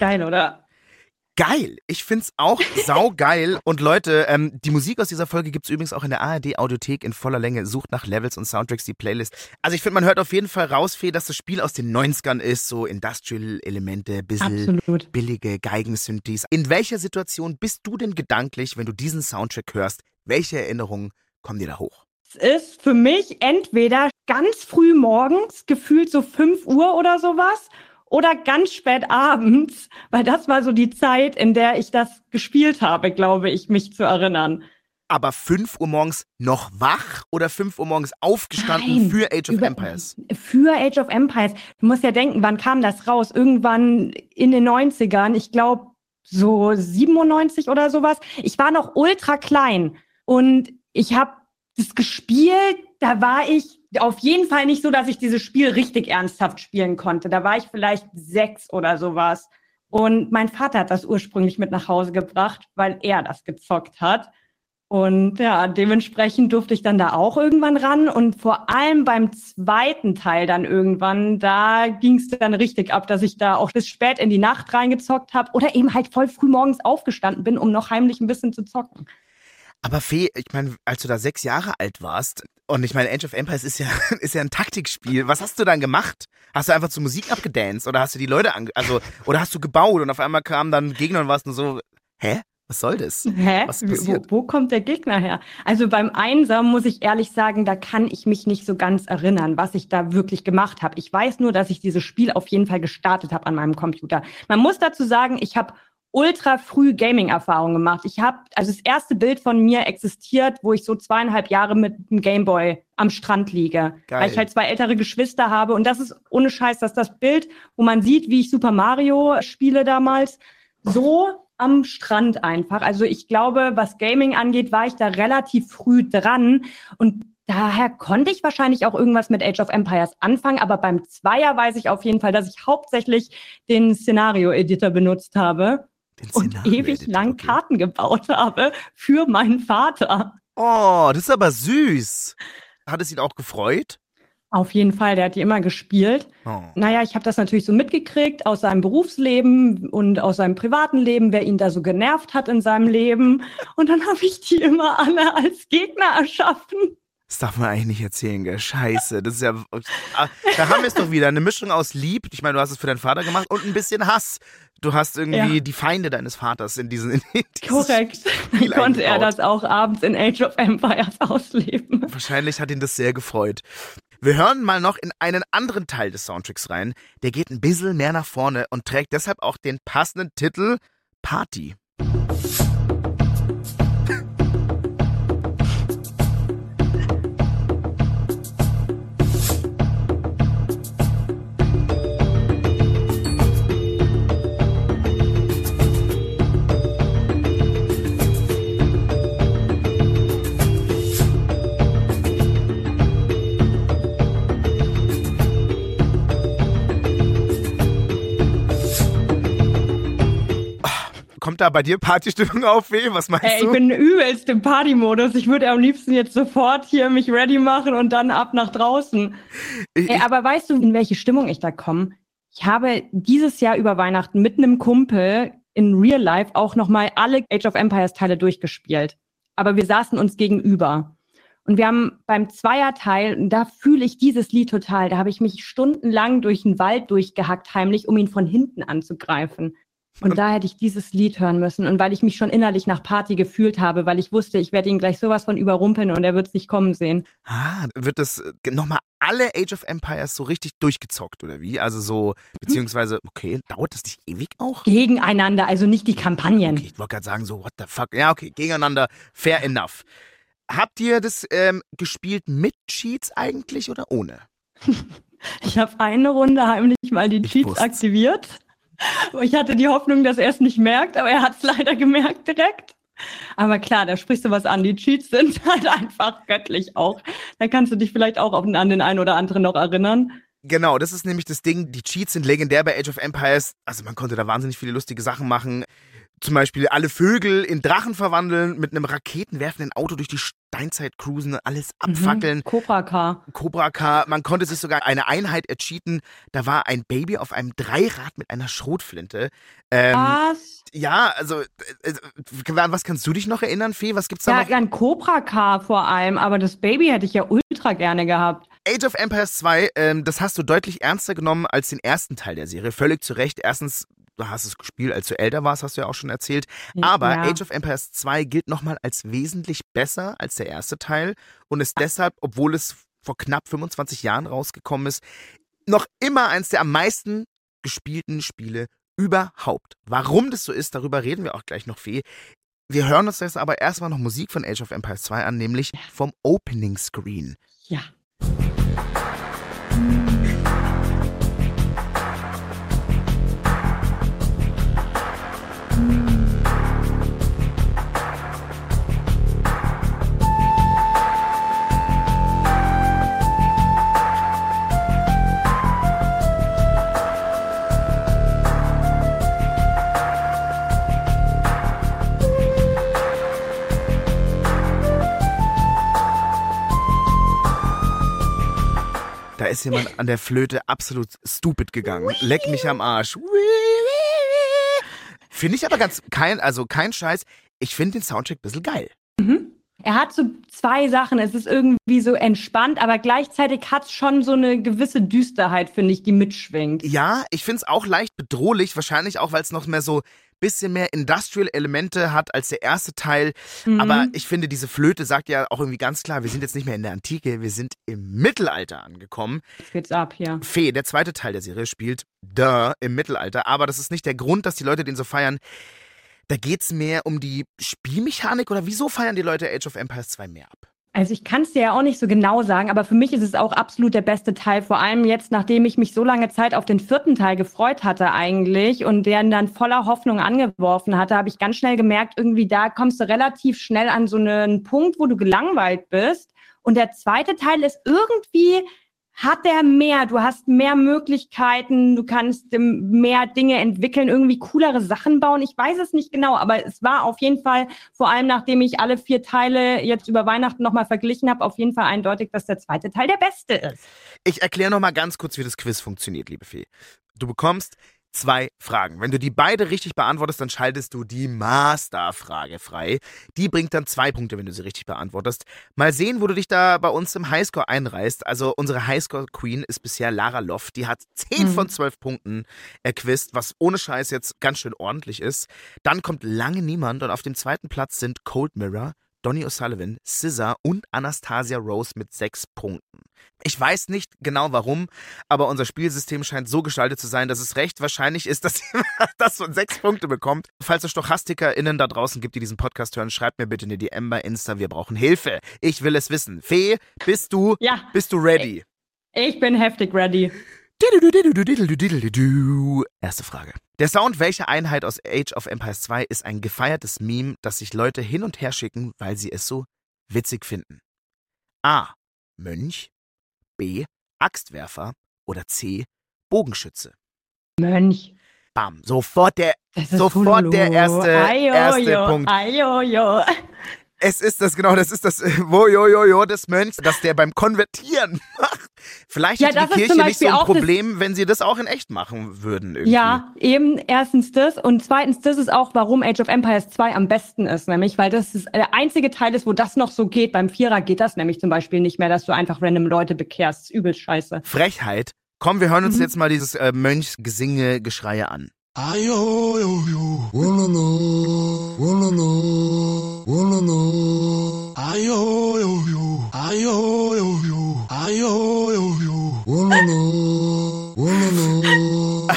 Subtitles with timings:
[0.01, 0.65] Geil, oder?
[1.35, 1.77] Geil.
[1.85, 3.59] Ich find's auch saugeil.
[3.63, 7.03] Und Leute, ähm, die Musik aus dieser Folge gibt's übrigens auch in der ARD Audiothek
[7.03, 7.67] in voller Länge.
[7.67, 9.35] Sucht nach Levels und Soundtracks die Playlist.
[9.61, 11.95] Also ich finde, man hört auf jeden Fall raus, Fee, dass das Spiel aus den
[11.95, 12.67] 90ern ist.
[12.67, 15.11] So Industrial-Elemente, bisschen Absolut.
[15.11, 16.45] billige Geigensynthes.
[16.49, 20.01] In welcher Situation bist du denn gedanklich, wenn du diesen Soundtrack hörst?
[20.25, 21.11] Welche Erinnerungen
[21.43, 22.05] kommen dir da hoch?
[22.27, 27.69] Es ist für mich entweder ganz früh morgens, gefühlt so 5 Uhr oder sowas,
[28.11, 32.81] oder ganz spät abends, weil das war so die Zeit, in der ich das gespielt
[32.81, 34.63] habe, glaube ich, mich zu erinnern.
[35.07, 39.55] Aber 5 Uhr morgens noch wach oder 5 Uhr morgens aufgestanden Nein, für Age of
[39.55, 40.15] über- Empires?
[40.33, 41.53] Für Age of Empires.
[41.79, 43.31] Du musst ja denken, wann kam das raus?
[43.31, 45.87] Irgendwann in den 90ern, ich glaube
[46.23, 48.19] so 97 oder sowas.
[48.43, 51.31] Ich war noch ultra klein und ich habe
[51.77, 56.07] das gespielt, da war ich auf jeden Fall nicht so, dass ich dieses Spiel richtig
[56.07, 57.29] ernsthaft spielen konnte.
[57.29, 59.49] Da war ich vielleicht sechs oder sowas.
[59.89, 64.29] Und mein Vater hat das ursprünglich mit nach Hause gebracht, weil er das gezockt hat.
[64.87, 68.09] Und ja, dementsprechend durfte ich dann da auch irgendwann ran.
[68.09, 73.21] Und vor allem beim zweiten Teil dann irgendwann, da ging es dann richtig ab, dass
[73.21, 76.47] ich da auch bis spät in die Nacht reingezockt habe oder eben halt voll früh
[76.47, 79.05] morgens aufgestanden bin, um noch heimlich ein bisschen zu zocken.
[79.81, 83.25] Aber Fee, ich meine, als du da sechs Jahre alt warst, und ich meine, Age
[83.25, 83.87] of Empires ist ja,
[84.21, 85.27] ist ja ein Taktikspiel.
[85.27, 86.25] Was hast du dann gemacht?
[86.53, 89.53] Hast du einfach zur Musik abgedanced oder hast du die Leute ange also oder hast
[89.53, 91.79] du gebaut und auf einmal kamen dann Gegner und warst nur so,
[92.19, 92.41] hä?
[92.67, 93.25] Was soll das?
[93.35, 93.63] Hä?
[93.67, 95.41] Was Wo, wo kommt der Gegner her?
[95.65, 99.57] Also beim Einser muss ich ehrlich sagen, da kann ich mich nicht so ganz erinnern,
[99.57, 100.95] was ich da wirklich gemacht habe.
[100.97, 104.21] Ich weiß nur, dass ich dieses Spiel auf jeden Fall gestartet habe an meinem Computer.
[104.47, 105.73] Man muss dazu sagen, ich habe
[106.11, 108.01] ultra früh Gaming-Erfahrung gemacht.
[108.03, 111.95] Ich habe, also das erste Bild von mir existiert, wo ich so zweieinhalb Jahre mit
[112.09, 113.95] einem Gameboy am Strand liege.
[114.07, 114.21] Geil.
[114.21, 115.73] Weil ich halt zwei ältere Geschwister habe.
[115.73, 119.41] Und das ist ohne Scheiß, dass das Bild, wo man sieht, wie ich Super Mario
[119.41, 120.37] spiele damals,
[120.83, 122.81] so am Strand einfach.
[122.81, 126.65] Also ich glaube, was Gaming angeht, war ich da relativ früh dran.
[126.97, 130.59] Und daher konnte ich wahrscheinlich auch irgendwas mit Age of Empires anfangen.
[130.59, 133.29] Aber beim Zweier weiß ich auf jeden Fall, dass ich hauptsächlich
[133.69, 135.87] den Szenario-Editor benutzt habe
[136.33, 137.47] und Szenario ewig lang okay.
[137.47, 140.33] Karten gebaut habe für meinen Vater.
[140.55, 142.35] Oh, das ist aber süß.
[142.85, 143.97] Hat es ihn auch gefreut?
[144.53, 146.27] Auf jeden Fall, der hat die immer gespielt.
[146.45, 146.61] Oh.
[146.75, 151.31] Naja, ich habe das natürlich so mitgekriegt aus seinem Berufsleben und aus seinem privaten Leben,
[151.31, 153.43] wer ihn da so genervt hat in seinem Leben.
[153.77, 156.97] Und dann habe ich die immer alle als Gegner erschaffen.
[157.29, 158.59] Das darf man eigentlich nicht erzählen, gell?
[158.59, 159.23] Scheiße.
[159.23, 159.55] Das ist ja.
[160.15, 161.29] Ah, Da haben wir es doch wieder.
[161.29, 163.71] Eine Mischung aus Lieb, ich meine, du hast es für deinen Vater gemacht, und ein
[163.71, 164.39] bisschen Hass.
[164.81, 165.59] Du hast irgendwie Ja.
[165.59, 167.11] die Feinde deines Vaters in diesen.
[167.11, 167.21] In
[167.67, 168.25] Korrekt.
[168.25, 172.03] Dann Spiel konnte er das auch abends in Age of Empires ausleben.
[172.11, 173.61] Wahrscheinlich hat ihn das sehr gefreut.
[174.21, 176.93] Wir hören mal noch in einen anderen Teil des Soundtracks rein.
[177.23, 180.77] Der geht ein bisschen mehr nach vorne und trägt deshalb auch den passenden Titel
[181.21, 181.75] Party.
[211.61, 213.07] Da bei dir Partystimmung auf, weh?
[213.11, 213.71] Was meinst Ey, ich du?
[213.71, 215.35] bin übelst im Party-Modus.
[215.35, 219.35] Ich würde am liebsten jetzt sofort hier mich ready machen und dann ab nach draußen.
[219.93, 222.09] Ich, Ey, ich, aber weißt du, in welche Stimmung ich da komme?
[222.53, 227.45] Ich habe dieses Jahr über Weihnachten mit einem Kumpel in Real Life auch nochmal alle
[227.51, 229.17] Age of Empires Teile durchgespielt.
[229.55, 231.15] Aber wir saßen uns gegenüber.
[231.63, 235.39] Und wir haben beim Zweierteil, und da fühle ich dieses Lied total, da habe ich
[235.39, 239.75] mich stundenlang durch den Wald durchgehackt, heimlich, um ihn von hinten anzugreifen.
[240.19, 241.87] Und, da hätte ich dieses Lied hören müssen.
[241.87, 244.89] Und weil ich mich schon innerlich nach Party gefühlt habe, weil ich wusste, ich werde
[244.89, 247.25] ihn gleich sowas von überrumpeln und er wird es nicht kommen sehen.
[247.45, 251.79] Ah, wird das äh, nochmal alle Age of Empires so richtig durchgezockt oder wie?
[251.79, 254.83] Also so, beziehungsweise, okay, dauert das nicht ewig auch?
[254.83, 256.77] Gegeneinander, also nicht die Kampagnen.
[256.77, 258.13] Okay, ich wollte gerade sagen, so, what the fuck?
[258.13, 260.03] Ja, okay, gegeneinander, fair enough.
[260.69, 264.39] Habt ihr das ähm, gespielt mit Cheats eigentlich oder ohne?
[265.63, 267.83] ich habe eine Runde heimlich mal die ich Cheats wusste.
[267.83, 268.47] aktiviert.
[269.41, 272.47] Ich hatte die Hoffnung, dass er es nicht merkt, aber er hat es leider gemerkt
[272.47, 272.95] direkt.
[273.55, 274.83] Aber klar, da sprichst du was an.
[274.83, 277.21] Die Cheats sind halt einfach göttlich auch.
[277.59, 280.31] Da kannst du dich vielleicht auch an den einen oder anderen noch erinnern.
[280.63, 281.91] Genau, das ist nämlich das Ding.
[281.91, 283.73] Die Cheats sind legendär bei Age of Empires.
[283.85, 285.83] Also man konnte da wahnsinnig viele lustige Sachen machen
[286.41, 291.57] zum Beispiel alle Vögel in Drachen verwandeln, mit einem raketenwerfenden Auto durch die Steinzeit cruisen,
[291.63, 292.13] alles mhm.
[292.13, 292.57] abfackeln.
[292.59, 292.63] Mhm.
[292.63, 293.45] Cobra Car.
[293.53, 294.25] Cobra Car.
[294.27, 296.21] Man konnte sich sogar eine Einheit ercheaten.
[296.51, 299.49] Da war ein Baby auf einem Dreirad mit einer Schrotflinte.
[299.91, 300.83] Ähm, was?
[300.93, 302.13] Ja, also, äh,
[302.67, 304.15] was kannst du dich noch erinnern, Fee?
[304.15, 304.69] Was gibt's da ja, noch?
[304.69, 308.67] Ja, ein Cobra Car vor allem, aber das Baby hätte ich ja ultra gerne gehabt.
[308.87, 312.55] Age of Empires 2, ähm, das hast du deutlich ernster genommen als den ersten Teil
[312.55, 312.91] der Serie.
[312.91, 313.59] Völlig zu Recht.
[313.63, 314.07] Erstens
[314.49, 316.65] hast es gespielt, als du älter warst, hast du ja auch schon erzählt.
[317.01, 317.43] Aber ja.
[317.43, 321.35] Age of Empires 2 gilt nochmal als wesentlich besser als der erste Teil
[321.67, 325.21] und ist deshalb, obwohl es vor knapp 25 Jahren rausgekommen ist,
[325.87, 327.45] noch immer eins der am meisten
[327.83, 329.93] gespielten Spiele überhaupt.
[330.05, 332.21] Warum das so ist, darüber reden wir auch gleich noch viel.
[332.87, 335.91] Wir hören uns jetzt aber erstmal noch Musik von Age of Empires 2 an, nämlich
[336.11, 337.55] vom Opening Screen.
[337.87, 338.01] Ja.
[369.71, 372.35] Ist jemand an der Flöte absolut stupid gegangen.
[372.41, 373.37] Leck mich am Arsch.
[375.49, 377.43] Finde ich aber ganz kein, also kein Scheiß.
[377.79, 379.09] Ich finde den Soundtrack ein bisschen geil.
[379.39, 379.71] Mhm.
[380.03, 381.39] Er hat so zwei Sachen.
[381.39, 386.13] Es ist irgendwie so entspannt, aber gleichzeitig hat es schon so eine gewisse Düsterheit, finde
[386.13, 387.03] ich, die mitschwingt.
[387.03, 388.95] Ja, ich finde es auch leicht bedrohlich.
[388.95, 390.21] Wahrscheinlich auch, weil es noch mehr so
[390.61, 393.51] bisschen mehr Industrial-Elemente hat als der erste Teil.
[393.85, 393.99] Mhm.
[393.99, 396.85] Aber ich finde, diese Flöte sagt ja auch irgendwie ganz klar, wir sind jetzt nicht
[396.85, 399.61] mehr in der Antike, wir sind im Mittelalter angekommen.
[399.79, 400.59] Jetzt geht's ab hier.
[400.63, 403.67] Fee, der zweite Teil der Serie, spielt Duh im Mittelalter.
[403.67, 405.57] Aber das ist nicht der Grund, dass die Leute den so feiern.
[406.47, 410.47] Da geht's mehr um die Spielmechanik oder wieso feiern die Leute Age of Empires 2
[410.47, 410.90] mehr ab?
[411.13, 413.41] Also ich kann es dir ja auch nicht so genau sagen, aber für mich ist
[413.41, 414.81] es auch absolut der beste Teil.
[414.81, 418.31] Vor allem jetzt, nachdem ich mich so lange Zeit auf den vierten Teil gefreut hatte
[418.31, 422.89] eigentlich und der dann voller Hoffnung angeworfen hatte, habe ich ganz schnell gemerkt, irgendwie da
[422.89, 426.53] kommst du relativ schnell an so einen Punkt, wo du gelangweilt bist.
[426.81, 428.81] Und der zweite Teil ist irgendwie
[429.41, 430.25] hat der mehr.
[430.25, 435.61] Du hast mehr Möglichkeiten, du kannst mehr Dinge entwickeln, irgendwie coolere Sachen bauen.
[435.61, 438.99] Ich weiß es nicht genau, aber es war auf jeden Fall, vor allem nachdem ich
[438.99, 442.77] alle vier Teile jetzt über Weihnachten nochmal verglichen habe, auf jeden Fall eindeutig, dass der
[442.77, 444.03] zweite Teil der beste ist.
[444.43, 446.85] Ich erkläre nochmal ganz kurz, wie das Quiz funktioniert, liebe Fee.
[447.37, 447.97] Du bekommst
[448.31, 449.19] zwei Fragen.
[449.19, 453.19] Wenn du die beide richtig beantwortest, dann schaltest du die Masterfrage frei.
[453.57, 455.65] Die bringt dann zwei Punkte, wenn du sie richtig beantwortest.
[455.95, 458.45] Mal sehen, wo du dich da bei uns im Highscore einreißt.
[458.47, 460.95] Also unsere Highscore-Queen ist bisher Lara Loft.
[460.95, 461.73] Die hat 10 mhm.
[461.73, 462.65] von 12 Punkten
[463.03, 465.67] erquist, was ohne Scheiß jetzt ganz schön ordentlich ist.
[466.03, 470.75] Dann kommt lange niemand und auf dem zweiten Platz sind Cold Mirror, Donny O'Sullivan, Scissor
[470.83, 473.21] und Anastasia Rose mit sechs Punkten.
[473.63, 475.07] Ich weiß nicht genau warum,
[475.47, 478.81] aber unser Spielsystem scheint so gestaltet zu sein, dass es recht wahrscheinlich ist, dass
[479.37, 480.69] das von sechs Punkte bekommt.
[480.81, 484.29] Falls es StochastikerInnen da draußen gibt, die diesen Podcast hören, schreibt mir bitte eine DM
[484.29, 484.79] bei Insta.
[484.79, 485.59] Wir brauchen Hilfe.
[485.79, 486.61] Ich will es wissen.
[486.61, 488.09] Fee, bist du, ja.
[488.13, 488.83] bist du ready?
[489.33, 490.51] Ich bin heftig ready.
[493.21, 493.73] Erste Frage.
[494.01, 497.93] Der Sound welcher Einheit aus Age of Empires 2 ist ein gefeiertes Meme, das sich
[497.93, 499.85] Leute hin und her schicken, weil sie es so
[500.27, 501.01] witzig finden?
[501.83, 502.07] A.
[502.57, 503.11] Mönch.
[503.77, 504.05] B.
[504.39, 505.13] Axtwerfer.
[505.45, 506.05] Oder C.
[506.49, 507.13] Bogenschütze.
[507.79, 508.33] Mönch.
[508.73, 509.03] Bam.
[509.03, 512.49] Sofort der, sofort der erste, erste Punkt.
[512.49, 513.43] Ajojo.
[514.23, 518.39] Es ist das, genau, das ist das äh, Wojojojo des Mönchs, das der beim Konvertieren
[518.59, 518.91] macht.
[519.27, 522.11] Vielleicht ja, hätte die Kirche nicht so ein Problem, wenn sie das auch in echt
[522.11, 522.95] machen würden.
[522.95, 523.11] Irgendwie.
[523.11, 527.27] Ja, eben erstens das und zweitens das ist auch, warum Age of Empires 2 am
[527.27, 530.51] besten ist, nämlich weil das ist der einzige Teil ist, wo das noch so geht.
[530.51, 533.89] Beim Vierer geht das nämlich zum Beispiel nicht mehr, dass du einfach random Leute bekehrst.
[533.89, 534.61] Übel scheiße.
[534.63, 535.31] Frechheit.
[535.57, 536.21] Komm, wir hören uns mhm.
[536.21, 538.69] jetzt mal dieses äh, Mönchsgesinge, Geschreie an.
[538.93, 540.49] Ayo, yo, yo.
[540.51, 544.93] Wololo, wololo, wololo.
[544.97, 545.91] Ayo, yo,
[549.23, 549.63] yo.
[549.65, 552.47] Wololo, wololo.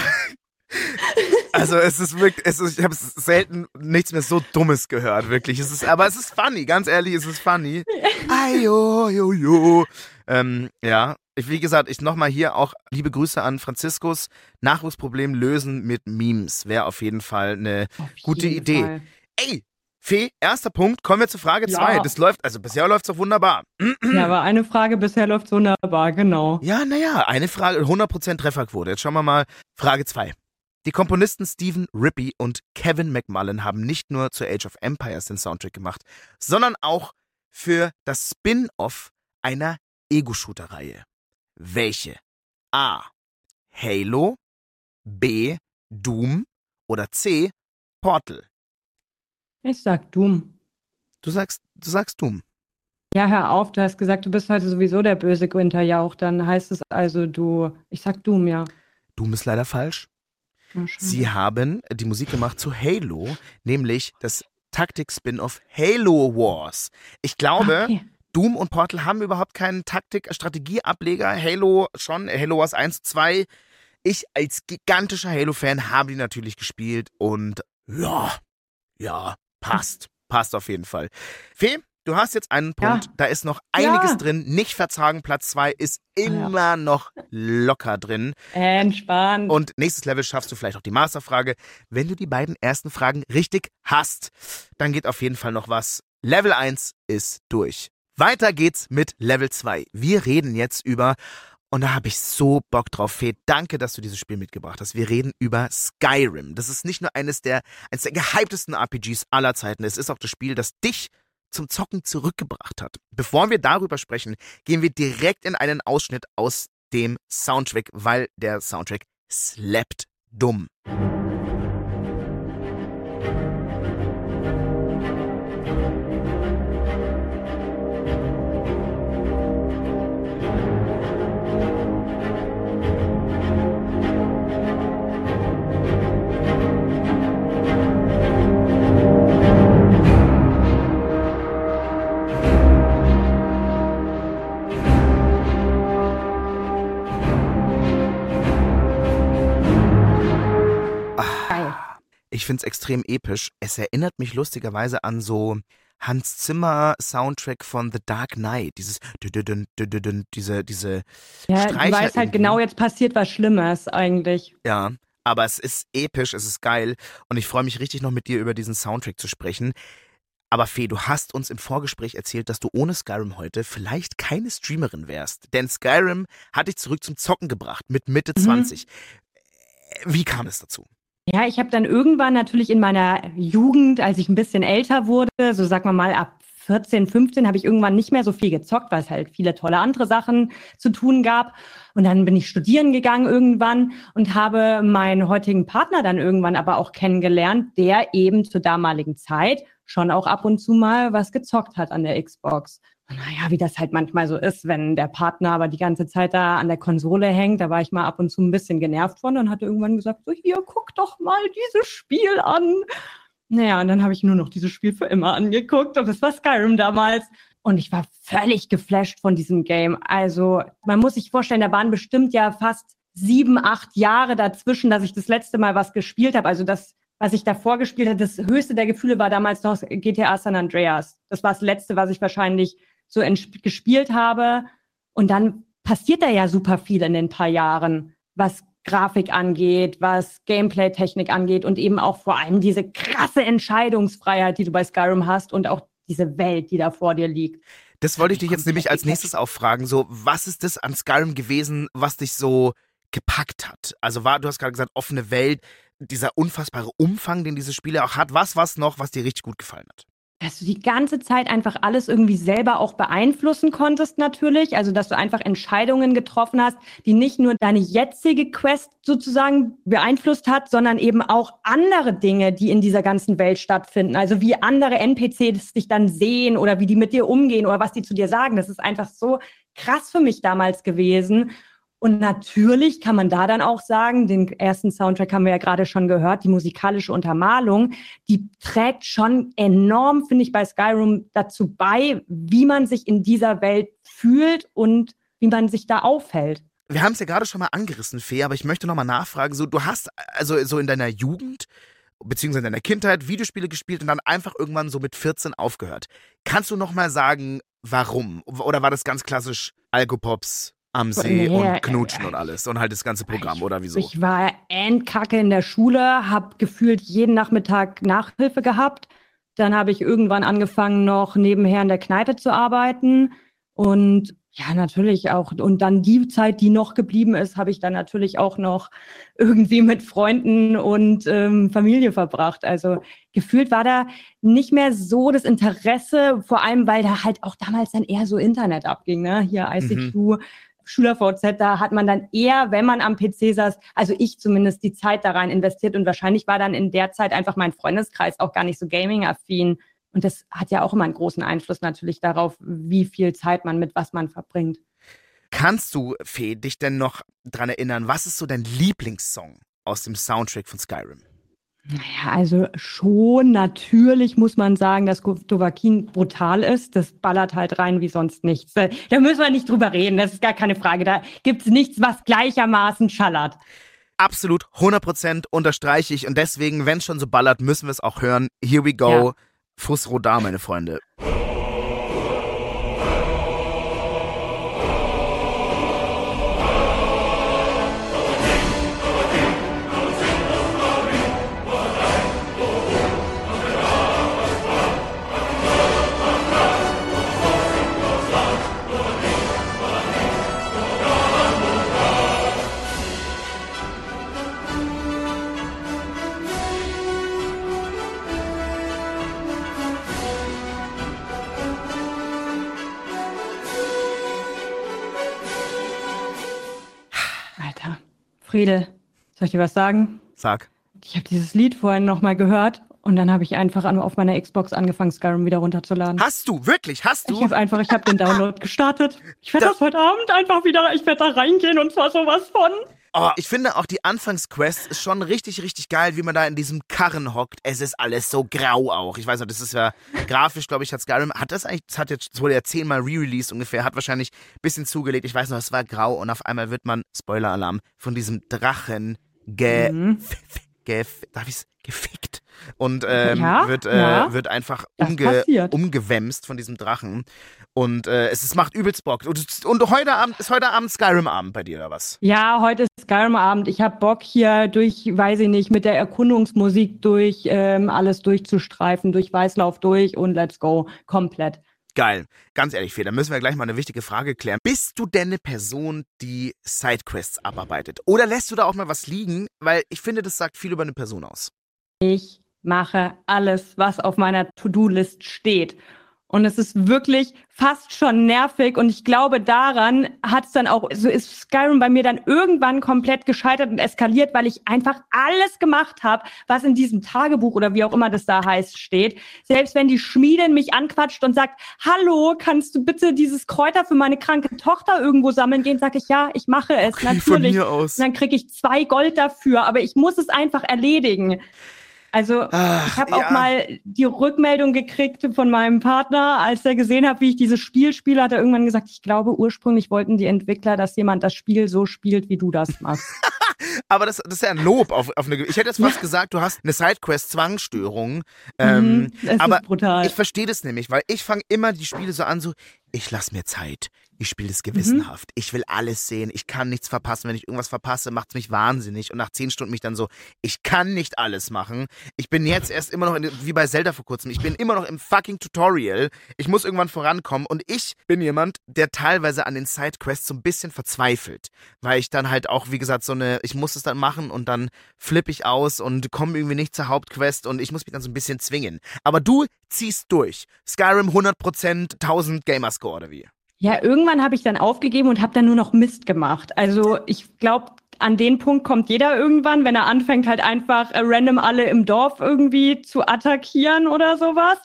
[1.52, 5.60] Also es ist wirklich, es ist, ich habe selten nichts mehr so Dummes gehört, wirklich.
[5.60, 7.84] Es ist, aber es ist funny, ganz ehrlich, es ist funny.
[8.28, 9.84] Ayo, yo, yo.
[10.26, 14.28] Ähm, ja, ich, wie gesagt, ich nochmal hier auch liebe Grüße an Franziskus.
[14.60, 18.82] Nachwuchsproblem lösen mit Memes wäre auf jeden Fall eine Auf gute Idee.
[18.82, 19.00] Fall.
[19.36, 19.64] Ey,
[20.00, 21.02] Fee, erster Punkt.
[21.02, 21.78] Kommen wir zu Frage Ja.
[21.78, 21.98] zwei.
[22.00, 23.62] Das läuft, also bisher läuft es doch wunderbar.
[24.12, 26.60] Ja, aber eine Frage bisher läuft wunderbar, genau.
[26.62, 28.90] Ja, naja, eine Frage, 100% Trefferquote.
[28.90, 29.44] Jetzt schauen wir mal.
[29.78, 30.32] Frage 2.
[30.86, 35.38] Die Komponisten Stephen Rippey und Kevin McMullen haben nicht nur zu Age of Empires den
[35.38, 36.02] Soundtrack gemacht,
[36.38, 37.12] sondern auch
[37.50, 39.10] für das Spin-off
[39.40, 39.78] einer
[40.12, 41.02] Ego-Shooter-Reihe.
[41.56, 42.16] Welche?
[42.72, 43.04] A.
[43.72, 44.36] Halo,
[45.04, 45.56] B.
[45.90, 46.46] Doom
[46.88, 47.50] oder C.
[48.00, 48.46] Portal.
[49.62, 50.58] Ich sag Doom.
[51.22, 52.42] Du sagst, du sagst Doom.
[53.14, 56.16] Ja, hör auf, du hast gesagt, du bist heute sowieso der böse Gwinterjauch.
[56.16, 57.70] Dann heißt es also du.
[57.88, 58.64] Ich sag Doom, ja.
[59.16, 60.08] Doom ist leider falsch.
[60.98, 66.88] Sie haben die Musik gemacht zu Halo, nämlich das Taktik-Spin-off Halo Wars.
[67.22, 68.00] Ich glaube, Okay.
[68.34, 71.40] Doom und Portal haben überhaupt keinen Taktik-Strategie-Ableger.
[71.40, 73.44] Halo schon, Halo Wars 1, 2.
[74.02, 78.34] Ich als gigantischer Halo-Fan habe die natürlich gespielt und ja,
[78.98, 80.08] ja, passt.
[80.28, 81.08] Passt auf jeden Fall.
[81.54, 82.90] Fee, du hast jetzt einen Ja.
[82.90, 83.08] Punkt.
[83.16, 84.16] Da ist noch einiges Ja.
[84.16, 84.42] drin.
[84.46, 86.24] Nicht verzagen, Platz 2 ist ja.
[86.26, 88.32] immer noch locker drin.
[88.52, 89.48] Entspannt.
[89.50, 91.54] Und nächstes Level schaffst du vielleicht auch die Masterfrage.
[91.88, 94.30] Wenn du die beiden ersten Fragen richtig hast,
[94.76, 96.00] dann geht auf jeden Fall noch was.
[96.22, 97.90] Level 1 ist durch.
[98.16, 99.86] Weiter geht's mit Level 2.
[99.92, 101.16] Wir reden jetzt über,
[101.70, 104.94] und da habe ich so Bock drauf, Fee, danke, dass du dieses Spiel mitgebracht hast.
[104.94, 106.54] Wir reden über Skyrim.
[106.54, 109.82] Das ist nicht nur eines der, eines der gehyptesten RPGs aller Zeiten.
[109.82, 111.08] Es ist auch das Spiel, das dich
[111.50, 112.96] zum Zocken zurückgebracht hat.
[113.10, 118.60] Bevor wir darüber sprechen, gehen wir direkt in einen Ausschnitt aus dem Soundtrack, weil der
[118.60, 120.68] Soundtrack slappt dumm.
[152.34, 153.50] Ich finde es extrem episch.
[153.60, 155.58] Es erinnert mich lustigerweise an so
[156.00, 158.72] Hans Zimmer Soundtrack von The Dark Knight.
[158.76, 161.02] Dieses diese, diese
[161.48, 164.56] Ja, du Streicher weißt halt genau, jetzt passiert was Schlimmes eigentlich.
[164.66, 164.90] Ja,
[165.22, 166.96] aber es ist episch, es ist geil
[167.28, 169.72] und ich freue mich richtig noch mit dir über diesen Soundtrack zu sprechen.
[170.50, 174.50] Aber Fee, du hast uns im Vorgespräch erzählt, dass du ohne Skyrim heute vielleicht keine
[174.50, 175.52] Streamerin wärst.
[175.52, 178.42] Denn Skyrim hat dich zurück zum Zocken gebracht mit Mitte Mhm.
[178.42, 178.86] 20.
[180.04, 180.88] Wie kam es dazu?
[181.26, 185.30] Ja, ich habe dann irgendwann natürlich in meiner Jugend, als ich ein bisschen älter wurde,
[185.52, 188.90] so sagen wir mal ab 14, 15, habe ich irgendwann nicht mehr so viel gezockt,
[188.90, 191.54] weil es halt viele tolle andere Sachen zu tun gab.
[191.94, 196.78] Und dann bin ich studieren gegangen irgendwann und habe meinen heutigen Partner dann irgendwann aber
[196.78, 201.76] auch kennengelernt, der eben zur damaligen Zeit schon auch ab und zu mal was gezockt
[201.76, 202.80] hat an der Xbox.
[203.08, 206.56] Naja, wie das halt manchmal so ist, wenn der Partner aber die ganze Zeit da
[206.56, 209.36] an der Konsole hängt, da war ich mal ab und zu ein bisschen genervt von
[209.36, 212.82] und hatte irgendwann gesagt, so hier, guck doch mal dieses Spiel an.
[213.48, 216.32] Naja, und dann habe ich nur noch dieses Spiel für immer angeguckt und das war
[216.32, 217.24] Skyrim damals.
[217.62, 219.98] Und ich war völlig geflasht von diesem Game.
[220.02, 225.02] Also man muss sich vorstellen, da waren bestimmt ja fast sieben, acht Jahre dazwischen, dass
[225.02, 226.48] ich das letzte Mal was gespielt habe.
[226.48, 230.36] Also das, was ich davor gespielt habe, das höchste der Gefühle war damals noch GTA
[230.36, 231.18] San Andreas.
[231.28, 232.76] Das war das letzte, was ich wahrscheinlich
[233.08, 233.20] so
[233.62, 234.64] gespielt habe.
[235.12, 240.44] Und dann passiert da ja super viel in den paar Jahren, was Grafik angeht, was
[240.44, 245.52] Gameplay-Technik angeht und eben auch vor allem diese krasse Entscheidungsfreiheit, die du bei Skyrim hast
[245.52, 247.64] und auch diese Welt, die da vor dir liegt.
[248.00, 249.86] Das wollte ich dich jetzt nämlich als nächstes auch fragen.
[249.86, 252.74] So, was ist das an Skyrim gewesen, was dich so
[253.10, 253.94] gepackt hat?
[254.02, 255.60] Also war, du hast gerade gesagt, offene Welt,
[255.98, 258.34] dieser unfassbare Umfang, den diese Spiele auch hat.
[258.34, 260.04] Was was noch, was dir richtig gut gefallen hat?
[260.40, 264.76] Dass du die ganze Zeit einfach alles irgendwie selber auch beeinflussen konntest natürlich.
[264.76, 270.46] Also, dass du einfach Entscheidungen getroffen hast, die nicht nur deine jetzige Quest sozusagen beeinflusst
[270.46, 274.16] hat, sondern eben auch andere Dinge, die in dieser ganzen Welt stattfinden.
[274.16, 277.92] Also, wie andere NPCs dich dann sehen oder wie die mit dir umgehen oder was
[277.92, 278.56] die zu dir sagen.
[278.56, 279.38] Das ist einfach so
[279.74, 281.52] krass für mich damals gewesen.
[282.04, 285.86] Und natürlich kann man da dann auch sagen, den ersten Soundtrack haben wir ja gerade
[285.86, 287.94] schon gehört, die musikalische Untermalung,
[288.28, 293.62] die trägt schon enorm, finde ich, bei Skyrim dazu bei, wie man sich in dieser
[293.62, 296.62] Welt fühlt und wie man sich da aufhält.
[296.90, 299.54] Wir haben es ja gerade schon mal angerissen, Fee, aber ich möchte nochmal nachfragen.
[299.54, 301.64] So, du hast also so in deiner Jugend
[302.22, 306.04] beziehungsweise in deiner Kindheit Videospiele gespielt und dann einfach irgendwann so mit 14 aufgehört.
[306.44, 308.42] Kannst du nochmal sagen, warum?
[308.44, 312.92] Oder war das ganz klassisch Alkopops, am See Nee, und Knutschen und alles und halt
[312.92, 313.98] das ganze Programm oder wieso?
[313.98, 319.08] Ich war endkacke in der Schule, habe gefühlt jeden Nachmittag Nachhilfe gehabt.
[319.56, 323.32] Dann habe ich irgendwann angefangen, noch nebenher in der Kneipe zu arbeiten.
[323.74, 325.50] Und ja, natürlich auch.
[325.50, 328.90] Und dann die Zeit, die noch geblieben ist, habe ich dann natürlich auch noch
[329.36, 332.64] irgendwie mit Freunden und ähm, Familie verbracht.
[332.64, 332.98] Also
[333.32, 334.06] gefühlt war da
[334.42, 338.36] nicht mehr so das Interesse, vor allem weil da halt auch damals dann eher so
[338.38, 339.40] Internet abging, ne?
[339.40, 340.38] Hier ICQ.
[340.84, 344.92] SchülerVZ, da hat man dann eher, wenn man am PC saß, also ich zumindest die
[344.92, 348.52] Zeit da rein investiert und wahrscheinlich war dann in der Zeit einfach mein Freundeskreis auch
[348.52, 349.78] gar nicht so gaming-affin.
[350.12, 353.78] Und das hat ja auch immer einen großen Einfluss natürlich darauf, wie viel Zeit man
[353.78, 354.78] mit was man verbringt.
[355.50, 360.14] Kannst du, Fee, dich denn noch dran erinnern, was ist so dein Lieblingssong aus dem
[360.14, 361.22] Soundtrack von Skyrim?
[361.86, 366.96] Naja, also schon natürlich muss man sagen, dass Dovahkiin brutal ist.
[366.96, 368.72] Das ballert halt rein wie sonst nichts.
[368.72, 371.04] Da da müssen wir nicht drüber reden, das ist gar keine Frage.
[371.04, 373.58] Da gibt's nichts, was gleichermaßen schallert.
[374.16, 378.22] Absolut, 100% unterstreiche ich und deswegen, wenn es schon so ballert, müssen wir es auch
[378.22, 378.48] hören.
[378.64, 379.10] Here we go.
[379.10, 379.32] Ja.
[379.76, 381.00] Fuss Rodar, meine Freunde.
[418.54, 418.86] Friede,
[419.36, 420.20] soll ich dir was sagen?
[420.36, 420.70] Sag.
[421.04, 424.40] Ich habe dieses Lied vorhin nochmal gehört und dann habe ich einfach an, auf meiner
[424.40, 426.20] Xbox angefangen, Skyrim wieder runterzuladen.
[426.20, 427.42] Hast du, wirklich, hast Ich du?
[427.42, 429.18] habe einfach, ich habe den Download gestartet.
[429.42, 432.48] Ich werde Da- das heute Abend einfach wieder, ich werde da reingehen und zwar sowas
[432.50, 432.70] von.
[433.16, 436.56] Oh, ich finde auch die Anfangsquest ist schon richtig, richtig geil, wie man da in
[436.56, 437.60] diesem Karren hockt.
[437.62, 439.18] Es ist alles so grau auch.
[439.18, 439.94] Ich weiß noch, das ist ja
[440.26, 443.02] grafisch, glaube ich, hat Skyrim, hat das eigentlich, das hat jetzt, das wurde ja zehnmal
[443.02, 445.24] re-released ungefähr, hat wahrscheinlich ein bisschen zugelegt.
[445.24, 449.16] Ich weiß noch, es war grau und auf einmal wird man, Spoiler-Alarm, von diesem Drachen
[449.46, 450.18] ge, Mhm.
[450.84, 452.42] ge darf ich's, gefickt.
[452.76, 454.32] Und ähm, Ja, wird, äh, ja.
[454.32, 457.24] wird einfach umge umgewämst von diesem Drachen.
[457.74, 459.26] Und äh, es, es macht übelst Bock.
[459.26, 462.18] Und, und heute Abend ist heute Abend Skyrim-Abend bei dir, oder was?
[462.20, 463.68] Ja, heute ist Skyrim-Abend.
[463.68, 469.12] Ich habe Bock hier durch, weiß ich nicht, mit der Erkundungsmusik durch ähm, alles durchzustreifen,
[469.12, 471.60] durch Weißlauf durch und let's go, komplett.
[471.96, 472.26] Geil.
[472.54, 474.58] Ganz ehrlich, Fee, da müssen wir gleich mal eine wichtige Frage klären.
[474.62, 478.00] Bist du denn eine Person, die Sidequests abarbeitet?
[478.06, 479.46] Oder lässt du da auch mal was liegen?
[479.60, 481.50] Weil ich finde, das sagt viel über eine Person aus.
[482.00, 485.76] Ich mache alles, was auf meiner To-Do-List steht.
[486.34, 488.76] Und es ist wirklich fast schon nervig.
[488.76, 492.80] Und ich glaube, daran hat es dann auch, so ist Skyrim bei mir dann irgendwann
[492.80, 497.74] komplett gescheitert und eskaliert, weil ich einfach alles gemacht habe, was in diesem Tagebuch oder
[497.74, 499.20] wie auch immer das da heißt, steht.
[499.44, 503.94] Selbst wenn die Schmiedin mich anquatscht und sagt, hallo, kannst du bitte dieses Kräuter für
[503.94, 507.60] meine kranke Tochter irgendwo sammeln gehen, sage ich, ja, ich mache es, natürlich.
[507.60, 507.96] aus.
[507.96, 511.40] Und dann kriege ich zwei Gold dafür, aber ich muss es einfach erledigen.
[512.14, 513.30] Also Ach, ich habe auch ja.
[513.32, 517.92] mal die Rückmeldung gekriegt von meinem Partner, als er gesehen hat, wie ich dieses Spiel
[517.92, 521.66] spiele, hat er irgendwann gesagt, ich glaube, ursprünglich wollten die Entwickler, dass jemand das Spiel
[521.66, 523.04] so spielt, wie du das machst.
[523.88, 525.36] Aber das, das ist ja ein Lob auf, auf eine.
[525.44, 528.22] Ich hätte jetzt fast gesagt, du hast eine Sidequest-Zwangsstörung.
[528.58, 530.06] Ähm, Mhm, aber ist brutal.
[530.06, 532.52] ich verstehe das nämlich, weil ich fange immer die Spiele so an, so,
[532.94, 533.88] ich lasse mir Zeit.
[534.18, 535.30] Ich spiele das gewissenhaft.
[535.34, 536.30] Ich will alles sehen.
[536.32, 537.28] Ich kann nichts verpassen.
[537.28, 539.10] Wenn ich irgendwas verpasse, macht es mich wahnsinnig.
[539.10, 540.06] Und nach zehn Stunden mich dann so,
[540.42, 541.86] ich kann nicht alles machen.
[542.16, 544.76] Ich bin jetzt erst immer noch, in, wie bei Zelda vor kurzem, ich bin immer
[544.76, 546.10] noch im fucking Tutorial.
[546.36, 547.48] Ich muss irgendwann vorankommen.
[547.48, 551.48] Und ich bin jemand, der teilweise an den Sidequests so ein bisschen verzweifelt.
[551.80, 554.48] Weil ich dann halt auch, wie gesagt, so eine, ich muss es dann machen und
[554.48, 558.02] dann flippe ich aus und komme irgendwie nicht zur Hauptquest und ich muss mich dann
[558.02, 558.78] so ein bisschen zwingen.
[559.02, 560.44] Aber du ziehst durch.
[560.66, 563.26] Skyrim 100%, 1000 Gamerscore oder wie?
[563.58, 566.58] Ja, irgendwann habe ich dann aufgegeben und habe dann nur noch Mist gemacht.
[566.58, 571.00] Also ich glaube, an den Punkt kommt jeder irgendwann, wenn er anfängt, halt einfach äh,
[571.02, 574.58] random alle im Dorf irgendwie zu attackieren oder sowas.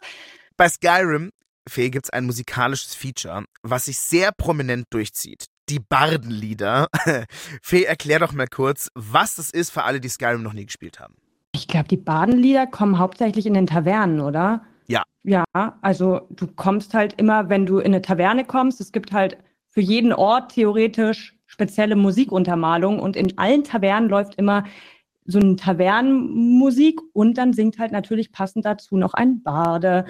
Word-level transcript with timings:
Bei 0.57 0.67
Skyrim, 0.67 1.31
Fee, 1.67 1.89
gibt 1.89 2.05
es 2.05 2.09
ein 2.09 2.25
musikalisches 2.25 2.95
Feature, 2.95 3.45
was 3.61 3.85
sich 3.85 3.99
sehr 3.99 4.31
prominent 4.31 4.87
durchzieht. 4.89 5.45
die 5.69 5.79
Bardenlieder. 5.79 6.87
Fee, 7.61 7.83
erklär 7.83 8.19
doch 8.19 8.33
mal 8.33 8.47
kurz, 8.47 8.89
was 8.95 9.35
das 9.35 9.51
ist 9.51 9.69
für 9.69 9.83
alle, 9.83 9.99
die 9.99 10.09
Skyrim 10.09 10.41
noch 10.41 10.53
nie 10.53 10.65
gespielt 10.65 10.99
haben. 10.99 11.15
Ich 11.51 11.67
glaube, 11.67 11.87
die 11.87 11.97
Badenlieder 11.97 12.67
kommen 12.67 12.97
hauptsächlich 12.97 13.45
in 13.45 13.53
den 13.53 13.67
Tavernen, 13.67 14.19
oder? 14.19 14.65
Ja. 14.89 15.03
Ja, 15.23 15.45
also 15.81 16.21
du 16.31 16.47
kommst 16.47 16.93
halt 16.93 17.13
immer, 17.19 17.49
wenn 17.49 17.65
du 17.65 17.79
in 17.79 17.87
eine 17.93 18.01
Taverne 18.01 18.43
kommst, 18.45 18.81
es 18.81 18.91
gibt 18.91 19.11
halt 19.11 19.37
für 19.67 19.81
jeden 19.81 20.13
Ort 20.13 20.53
theoretisch 20.53 21.37
spezielle 21.45 21.95
Musikuntermalung 21.95 22.99
und 22.99 23.15
in 23.15 23.37
allen 23.37 23.63
Tavernen 23.63 24.09
läuft 24.09 24.35
immer 24.35 24.63
so 25.25 25.39
eine 25.39 25.55
Tavernenmusik 25.55 26.99
und 27.13 27.37
dann 27.37 27.53
singt 27.53 27.77
halt 27.79 27.91
natürlich 27.91 28.31
passend 28.31 28.65
dazu 28.65 28.97
noch 28.97 29.13
ein 29.13 29.43
Barde. 29.43 30.05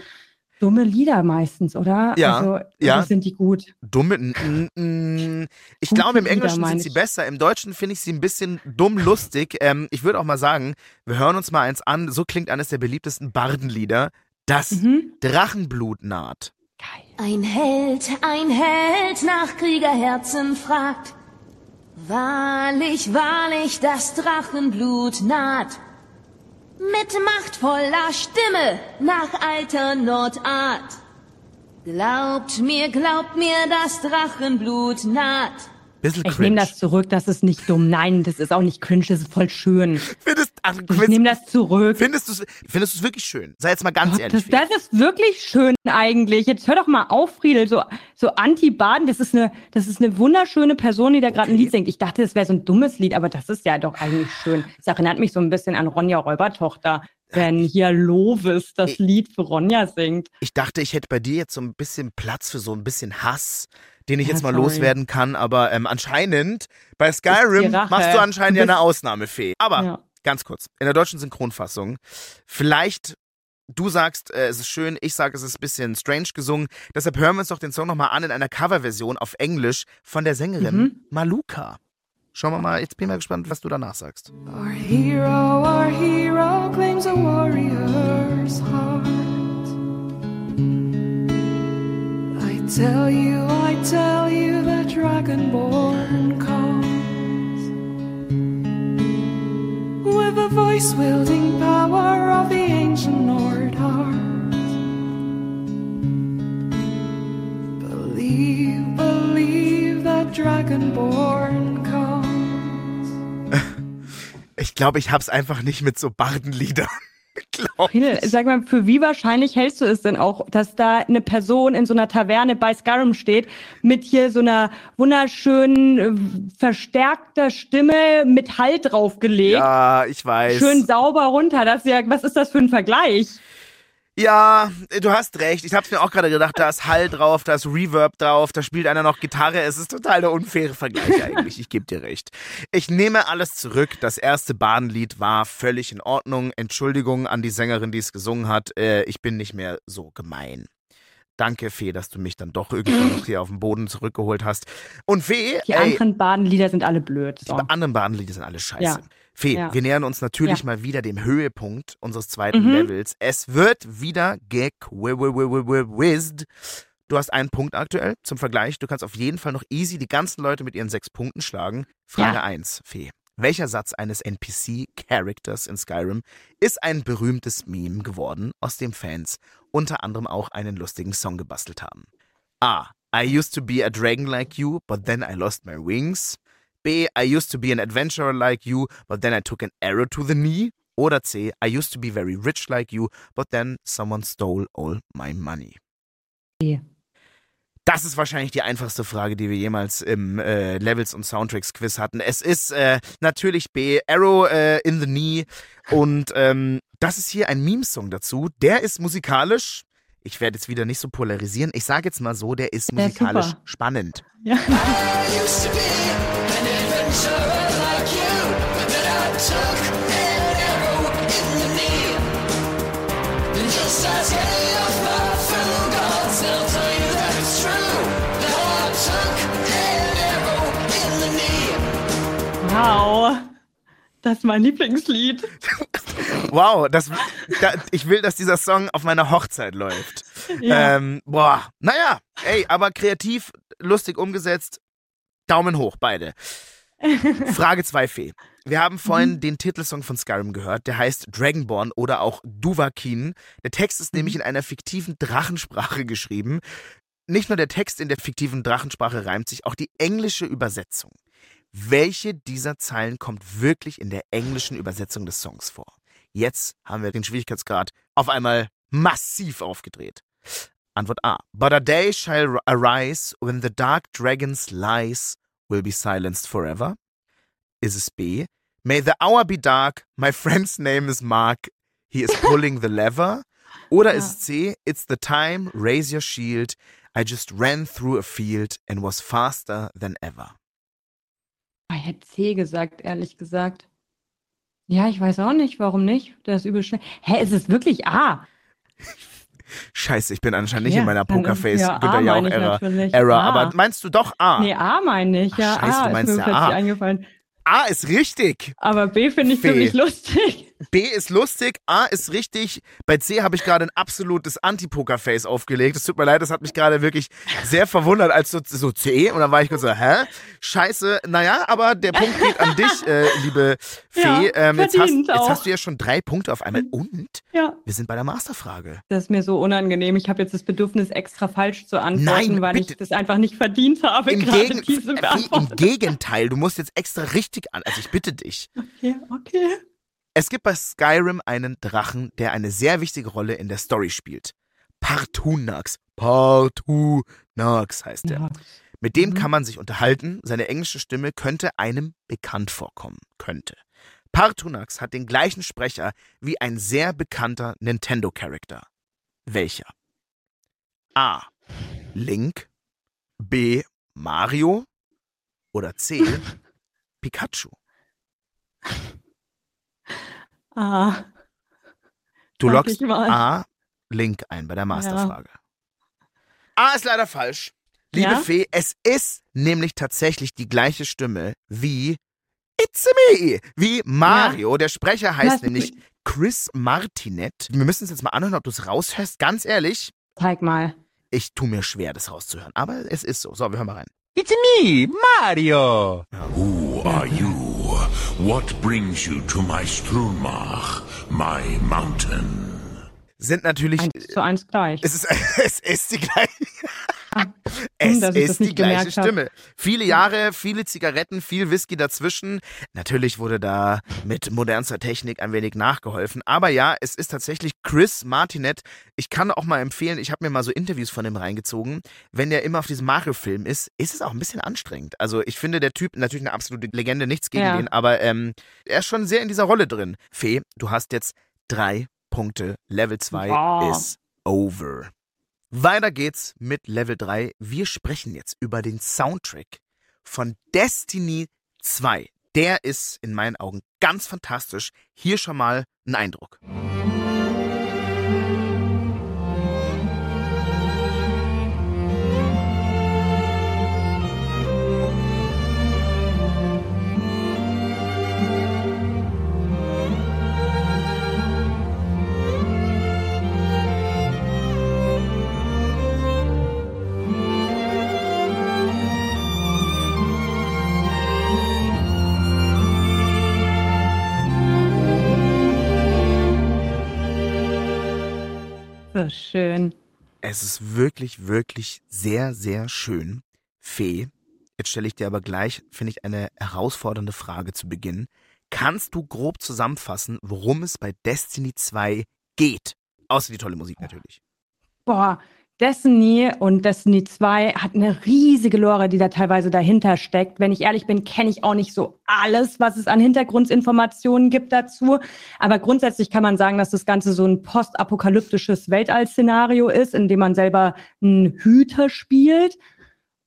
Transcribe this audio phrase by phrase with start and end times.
[0.59, 2.15] Dumme Lieder meistens, oder?
[2.17, 2.95] Ja, Also, ja.
[2.95, 3.73] also sind die gut.
[3.81, 4.15] Dumme.
[4.15, 5.47] n- n-
[5.79, 6.93] Ich Gute glaube, im Lieder, Englischen meine sind sie ich.
[6.93, 7.25] besser.
[7.25, 9.55] Im Deutschen finde ich sie ein bisschen dumm lustig.
[9.61, 10.73] Ähm, ich würde auch mal sagen,
[11.05, 12.11] wir hören uns mal eins an.
[12.11, 14.09] So klingt eines der beliebtesten Bardenlieder.
[14.49, 15.13] Das Mhm.
[15.19, 16.53] Drachenblut naht.
[16.79, 17.05] Geil.
[17.17, 21.13] Ein Held, ein Held nach Kriegerherzen fragt.
[22.07, 25.79] Wahrlich, wahrlich, das Drachenblut naht.
[26.79, 30.91] Mit machtvoller Stimme nach alter Nordart.
[31.85, 35.59] Glaubt mir, glaubt mir, das Drachenblut naht.
[36.01, 37.89] Bisschen Ich nehme das zurück, das ist nicht dumm.
[37.89, 39.97] Nein, das ist auch nicht cringe, das ist voll schön.
[40.19, 41.97] Findest, ach, Ich nehme das zurück.
[41.97, 43.55] findest du es findest du's wirklich schön?
[43.57, 44.45] Sei jetzt mal ganz Gott, ehrlich.
[44.47, 46.47] das, das ist wirklich schön eigentlich.
[46.47, 47.67] Jetzt hör doch mal auf, Friedel.
[47.67, 47.81] So,
[48.15, 51.63] so Anti-Baden, das ist eine, das ist eine wunderschöne Person, die da gerade ein Okay.
[51.63, 51.88] Lied singt.
[51.88, 54.63] Ich dachte, das wäre so ein dummes Lied, aber das ist ja doch eigentlich schön.
[54.77, 59.33] Das erinnert mich so ein bisschen an Ronja Räubertochter, wenn hier Lovis das Ich- Lied
[59.33, 60.29] für Ronja singt.
[60.39, 63.21] Ich dachte, ich hätte bei dir jetzt so ein bisschen Platz für so ein bisschen
[63.21, 63.67] Hass,
[64.09, 64.63] den ich Ja, jetzt mal sorry.
[64.63, 66.65] loswerden kann, aber ähm, anscheinend
[66.97, 69.53] bei Skyrim machst du anscheinend Du ja eine Ausnahmefee.
[69.59, 69.99] Aber Ja.
[70.23, 71.97] ganz kurz, in der deutschen Synchronfassung,
[72.45, 73.15] vielleicht
[73.67, 77.17] du sagst, äh, es ist schön, ich sage, es ist ein bisschen strange gesungen, deshalb
[77.17, 80.33] hören wir uns doch den Song nochmal an in einer Coverversion auf Englisch von der
[80.35, 80.95] Sängerin Mhm.
[81.11, 81.77] Maluka.
[82.33, 84.31] Schauen wir mal, jetzt bin ich mal gespannt, was du danach sagst.
[84.47, 89.05] Our hero, our hero claims a warrior's heart.
[92.41, 93.38] I tell you,
[93.83, 96.85] tell you, the dragonborn calls.
[100.15, 104.15] With the voice wielding power of the ancient Nord heart.
[107.79, 113.09] Believe, believe that dragonborn comes.
[114.57, 116.89] Ich glaube, ich hab's einfach nicht mit so Bardenliedern.
[117.89, 121.75] Friedel, sag mal, für wie wahrscheinlich hältst du es denn auch, dass da eine Person
[121.75, 123.47] in so einer Taverne bei Skyrim steht,
[123.82, 126.12] mit hier so einer wunderschönen, äh,
[126.58, 129.60] verstärkter Stimme mit Halt draufgelegt?
[129.60, 130.58] Ja, ich weiß.
[130.58, 131.65] Schön sauber runter.
[131.65, 133.28] Das ist ja, was ist das für ein Vergleich?
[134.19, 134.69] Ja,
[135.01, 135.63] du hast recht.
[135.63, 138.62] Ich hab's mir auch gerade gedacht, da ist Hall drauf, da ist Reverb drauf, da
[138.62, 139.62] spielt einer noch Gitarre.
[139.62, 141.58] Es ist total der unfaire Vergleich eigentlich.
[141.58, 142.32] Ich gebe dir recht.
[142.73, 143.91] Ich nehme alles zurück.
[144.01, 146.51] Das erste Badenlied war völlig in Ordnung.
[146.58, 148.77] Entschuldigung an die Sängerin, die es gesungen hat.
[148.77, 150.65] Äh, ich bin nicht mehr so gemein.
[151.38, 154.65] Danke, Fee, dass du mich dann doch irgendwann noch hier auf den Boden zurückgeholt hast.
[155.05, 157.39] Und Fee, Die ey, anderen Badenlieder sind alle blöd.
[157.39, 157.55] So.
[157.55, 158.84] die anderen Badenlieder sind alle scheiße.
[158.84, 158.99] Ja.
[159.39, 159.73] Fee, Ja.
[159.73, 160.65] wir nähern uns natürlich Ja.
[160.65, 162.71] mal wieder dem Höhepunkt unseres zweiten Mhm.
[162.73, 163.13] Levels.
[163.19, 166.45] Es wird wieder gequizzt.
[167.08, 168.80] Du hast einen Punkt aktuell zum Vergleich.
[168.80, 171.86] Du kannst auf jeden Fall noch easy die ganzen Leute mit ihren sechs Punkten schlagen.
[172.06, 172.43] Frage Ja.
[172.43, 173.12] 1, Fee.
[173.38, 176.21] Welcher Satz eines NPC-Characters in Skyrim
[176.60, 179.38] ist ein berühmtes Meme geworden, aus dem Fans
[179.71, 182.04] unter anderem auch einen lustigen Song gebastelt haben?
[182.60, 182.88] A.
[183.15, 186.36] I used to be a dragon like you, but then I lost my wings.
[186.83, 187.07] B.
[187.15, 190.23] I used to be an adventurer like you, but then I took an arrow to
[190.23, 190.71] the knee.
[190.97, 191.51] Oder C.
[191.61, 195.77] I used to be very rich like you, but then someone stole all my money.
[196.59, 196.79] B.
[197.85, 201.97] Das ist wahrscheinlich die einfachste Frage, die wir jemals im äh, Levels und Soundtracks Quiz
[201.97, 202.19] hatten.
[202.19, 205.45] Es ist äh, natürlich B, Arrow äh, in the Knee.
[205.89, 208.49] Und ähm, das ist hier ein Meme-Song dazu.
[208.61, 209.85] Der ist musikalisch.
[210.23, 211.71] Ich werde jetzt wieder nicht so polarisieren.
[211.73, 213.62] Ich sage jetzt mal so, der ist musikalisch super.
[213.63, 214.23] spannend.
[214.43, 214.58] Ja.
[232.71, 233.38] Wow.
[234.21, 235.43] Das ist mein Lieblingslied.
[236.49, 237.12] Wow, das,
[237.62, 240.25] da, ich will, dass dieser Song auf meiner Hochzeit läuft.
[240.62, 240.97] Ja.
[240.97, 244.80] Ähm, boah, naja, ey, aber kreativ, lustig umgesetzt.
[245.47, 246.34] Daumen hoch, beide.
[247.54, 248.34] Frage 2, Fee.
[248.65, 253.34] Wir haben vorhin den Titelsong von Skyrim gehört, der heißt Dragonborn oder auch Duvakin.
[253.63, 256.60] Der Text ist nämlich in einer fiktiven Drachensprache geschrieben.
[257.28, 261.12] Nicht nur der Text in der fiktiven Drachensprache reimt sich, auch die englische Übersetzung.
[261.71, 265.98] Welche dieser Zeilen kommt wirklich in der englischen Übersetzung des Songs vor?
[266.33, 270.21] Jetzt haben wir den Schwierigkeitsgrad auf einmal massiv aufgedreht.
[270.95, 271.37] Antwort A.
[271.53, 275.35] But a day shall arise when the dark dragon's lies
[275.69, 276.95] will be silenced forever?
[277.81, 278.45] Ist es B?
[278.83, 281.69] May the hour be dark, my friend's name is Mark,
[282.09, 283.43] he is pulling the lever?
[283.91, 284.75] Oder ist es C?
[284.85, 286.75] It's the time, raise your shield,
[287.15, 290.55] I just ran through a field and was faster than ever.
[291.91, 293.88] Ich hätte C gesagt, ehrlich gesagt.
[294.91, 296.34] Ja, ich weiß auch nicht, warum nicht.
[296.47, 296.99] Der ist übel schnell.
[297.21, 298.47] Hä, ist es wirklich A?
[299.93, 301.82] Scheiße, ich bin anscheinend nicht Ja, in meiner Pokerface.
[301.82, 302.80] ja, Günther A Jauch meine ich Error.
[303.13, 303.36] Error.
[303.43, 303.49] A.
[303.49, 304.60] Aber meinst du doch A?
[304.62, 305.80] Nee, A meine ich, Ach, ja.
[305.80, 306.69] scheiße, A du meinst ist mir ja plötzlich A.
[306.69, 307.25] eingefallen.
[307.65, 308.73] A ist richtig.
[308.78, 309.69] Aber B finde ich Fee.
[309.69, 310.68] ziemlich lustig.
[310.91, 312.81] B ist lustig, A ist richtig.
[313.05, 315.95] Bei C habe ich gerade ein absolutes Anti-Poker-Face aufgelegt.
[315.97, 317.27] Es tut mir leid, das hat mich gerade wirklich
[317.63, 319.31] sehr verwundert, als so, so C.
[319.31, 320.23] Und dann war ich kurz so, hä?
[320.61, 321.19] Scheiße.
[321.27, 323.75] Naja, aber der Punkt geht an dich, äh, liebe
[324.09, 324.21] Fee.
[324.21, 326.83] Ja, ähm, jetzt, hast, jetzt hast du ja schon drei Punkte auf einmal.
[326.91, 327.73] Und Ja.
[327.85, 329.01] wir sind bei der Masterfrage.
[329.09, 330.15] Das ist mir so unangenehm.
[330.15, 332.93] Ich habe jetzt das Bedürfnis, extra falsch zu antworten, Nein, weil bitte.
[332.93, 335.69] ich das einfach nicht verdient habe, Im, Gegen Im.
[335.75, 337.81] Gegenteil, du musst jetzt extra richtig an.
[337.85, 338.69] Also ich bitte dich.
[338.77, 339.67] Okay, okay.
[340.33, 344.53] Es gibt bei Skyrim einen Drachen, der eine sehr wichtige Rolle in der Story spielt.
[344.99, 345.97] Partunax.
[346.15, 348.39] Partunax heißt er.
[348.39, 348.49] Ja.
[349.01, 349.33] Mit dem Mhm.
[349.35, 350.39] kann man sich unterhalten.
[350.43, 353.17] Seine englische Stimme könnte einem bekannt vorkommen.
[353.37, 353.75] Könnte.
[354.31, 356.11] Partunax hat den gleichen Sprecher
[356.41, 358.85] wie ein sehr bekannter Nintendo-Charakter.
[359.45, 359.87] Welcher?
[361.15, 361.43] A.
[362.13, 362.69] Link.
[363.41, 363.83] B.
[364.13, 364.85] Mario.
[365.71, 366.21] Oder C.
[367.21, 367.69] Pikachu.
[370.75, 371.23] Ah,
[372.57, 373.29] Du loggst mal.
[373.29, 373.65] A.
[374.09, 375.49] Link ein bei der Masterfrage.
[376.75, 377.71] A ist leider falsch.
[378.13, 378.37] Liebe Ja?
[378.39, 382.17] Fee, es ist nämlich tatsächlich die gleiche Stimme wie
[382.81, 383.05] It's
[383.39, 384.77] me, wie Mario.
[384.77, 385.93] Der Sprecher heißt Lass nämlich
[386.23, 387.67] Chris Martinet.
[387.69, 389.37] Wir müssen es jetzt mal anhören, ob du es raushörst.
[389.39, 390.95] Ganz ehrlich, zeig mal.
[391.29, 392.71] ich tue mir schwer, das rauszuhören.
[392.73, 393.53] Aber es ist so.
[393.53, 394.07] So, wir hören mal rein.
[394.35, 395.07] It's me,
[395.41, 396.23] Mario.
[396.55, 397.68] Who are you?
[398.39, 403.10] What brings you to my Strunmach, my mountain?
[403.38, 403.99] Sind natürlich.
[403.99, 405.02] Eins zu eins gleich.
[405.04, 406.49] Es ist, es ist die gleiche.
[407.41, 407.54] Ah,
[407.97, 409.23] Es ist die gleiche hab.
[409.25, 409.49] Stimme.
[409.78, 412.60] Viele Jahre, viele Zigaretten, viel Whisky dazwischen.
[412.93, 416.41] Natürlich wurde da mit modernster Technik ein wenig nachgeholfen.
[416.45, 418.82] Aber ja, es ist tatsächlich Chris Martinet.
[419.15, 422.02] Ich kann auch mal empfehlen, ich habe mir mal so Interviews von ihm reingezogen.
[422.32, 425.19] Wenn er immer auf diesem Mario-Film ist, ist es auch ein bisschen anstrengend.
[425.19, 427.78] Also ich finde, der Typ, natürlich eine absolute Legende, nichts gegen Ja.
[427.78, 428.54] den, aber ähm,
[428.86, 430.15] er ist schon sehr in dieser Rolle drin.
[430.32, 431.34] Fee, du hast jetzt
[431.67, 432.75] drei Punkte.
[432.88, 433.95] Level 2 Wow.
[433.97, 435.10] ist over.
[435.71, 437.51] Weiter geht's mit Level 3.
[437.60, 439.77] Wir sprechen jetzt über den Soundtrack
[440.23, 441.45] von Destiny
[441.84, 442.27] 2.
[442.55, 444.89] Der ist in meinen Augen ganz fantastisch.
[445.13, 446.60] Hier schon mal ein Eindruck.
[479.29, 479.93] So schön.
[480.41, 483.43] Es ist wirklich, wirklich sehr, sehr schön.
[483.79, 484.27] Fee,
[484.79, 488.25] jetzt stelle ich dir aber gleich, finde ich, eine herausfordernde Frage zu Beginn.
[488.71, 492.23] Kannst du grob zusammenfassen, worum es bei Destiny 2
[492.55, 492.93] geht?
[493.27, 494.41] Außer die tolle Musik natürlich.
[495.05, 495.39] Boah,
[495.79, 500.59] Destiny und Destiny 2 hat eine riesige Lore, die da teilweise dahinter steckt.
[500.59, 504.73] Wenn ich ehrlich bin, kenne ich auch nicht so alles, was es an Hintergrundinformationen gibt
[504.73, 505.19] dazu.
[505.57, 510.39] Aber grundsätzlich kann man sagen, dass das Ganze so ein postapokalyptisches Weltall-Szenario ist, in dem
[510.39, 512.77] man selber einen Hüter spielt.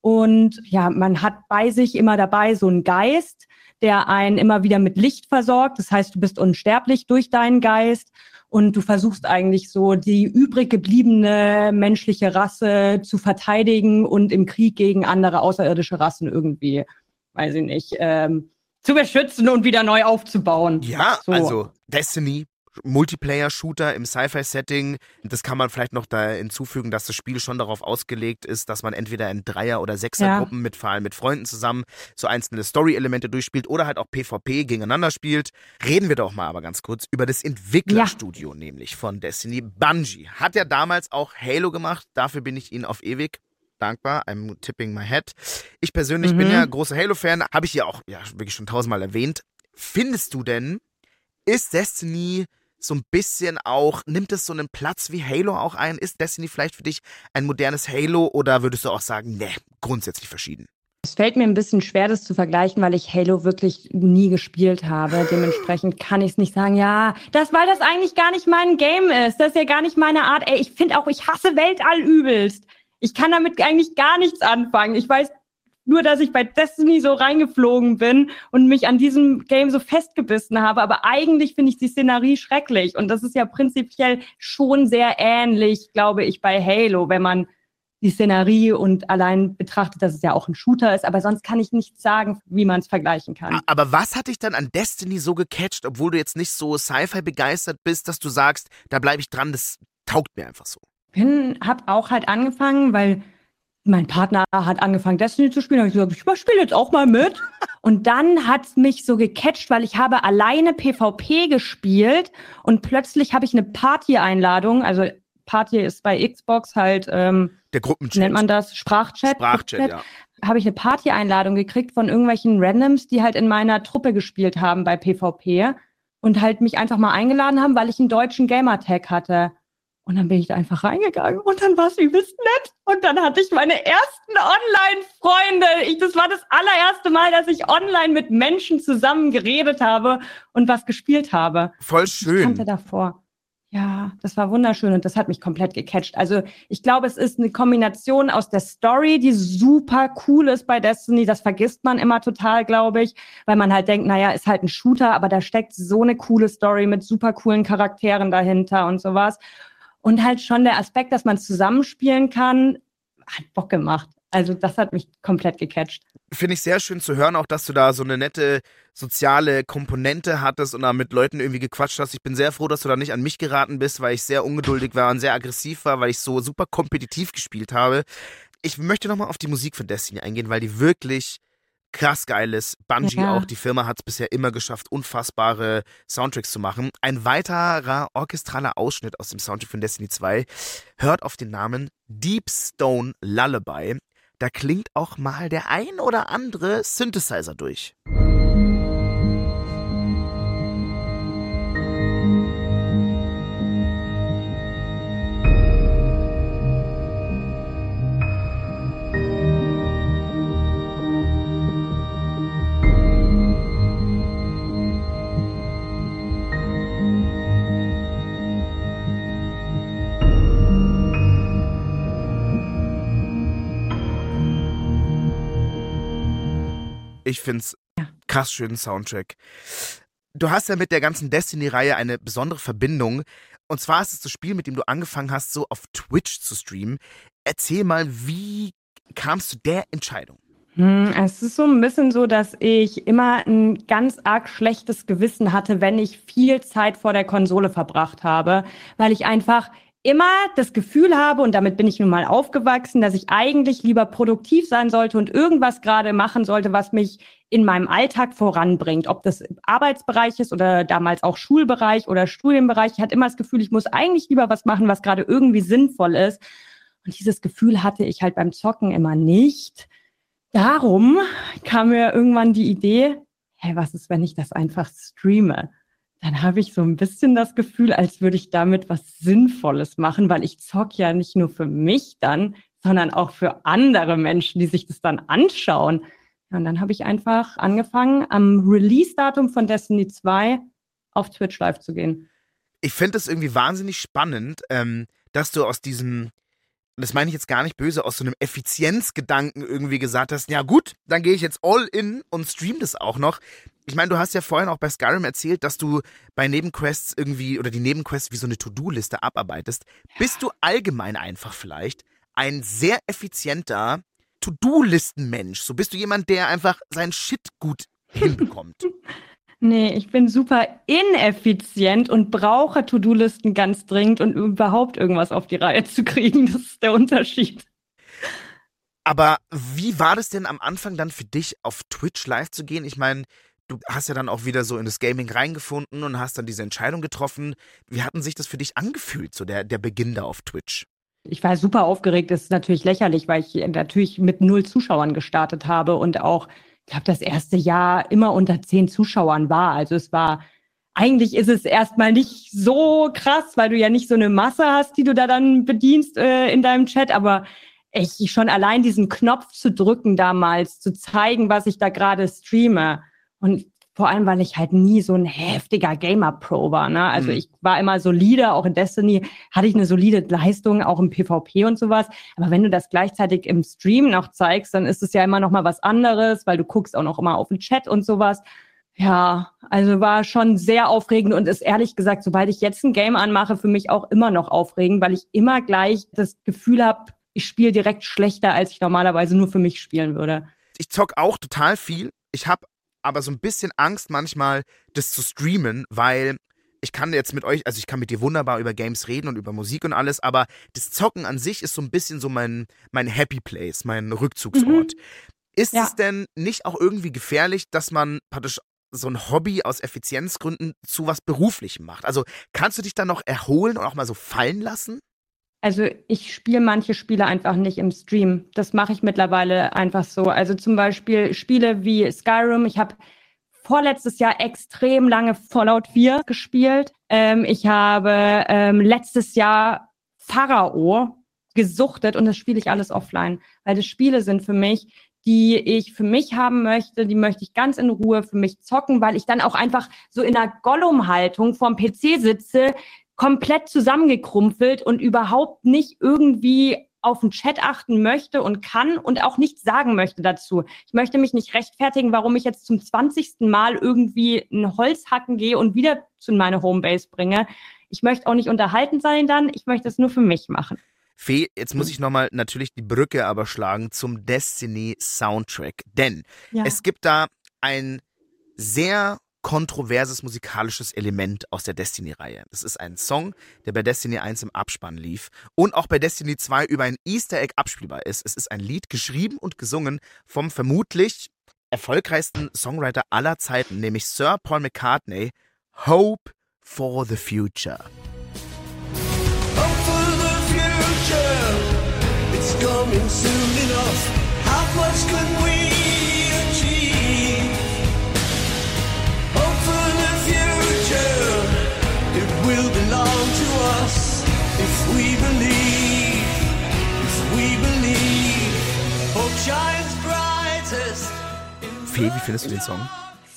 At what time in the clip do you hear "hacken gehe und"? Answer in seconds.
455.10-455.74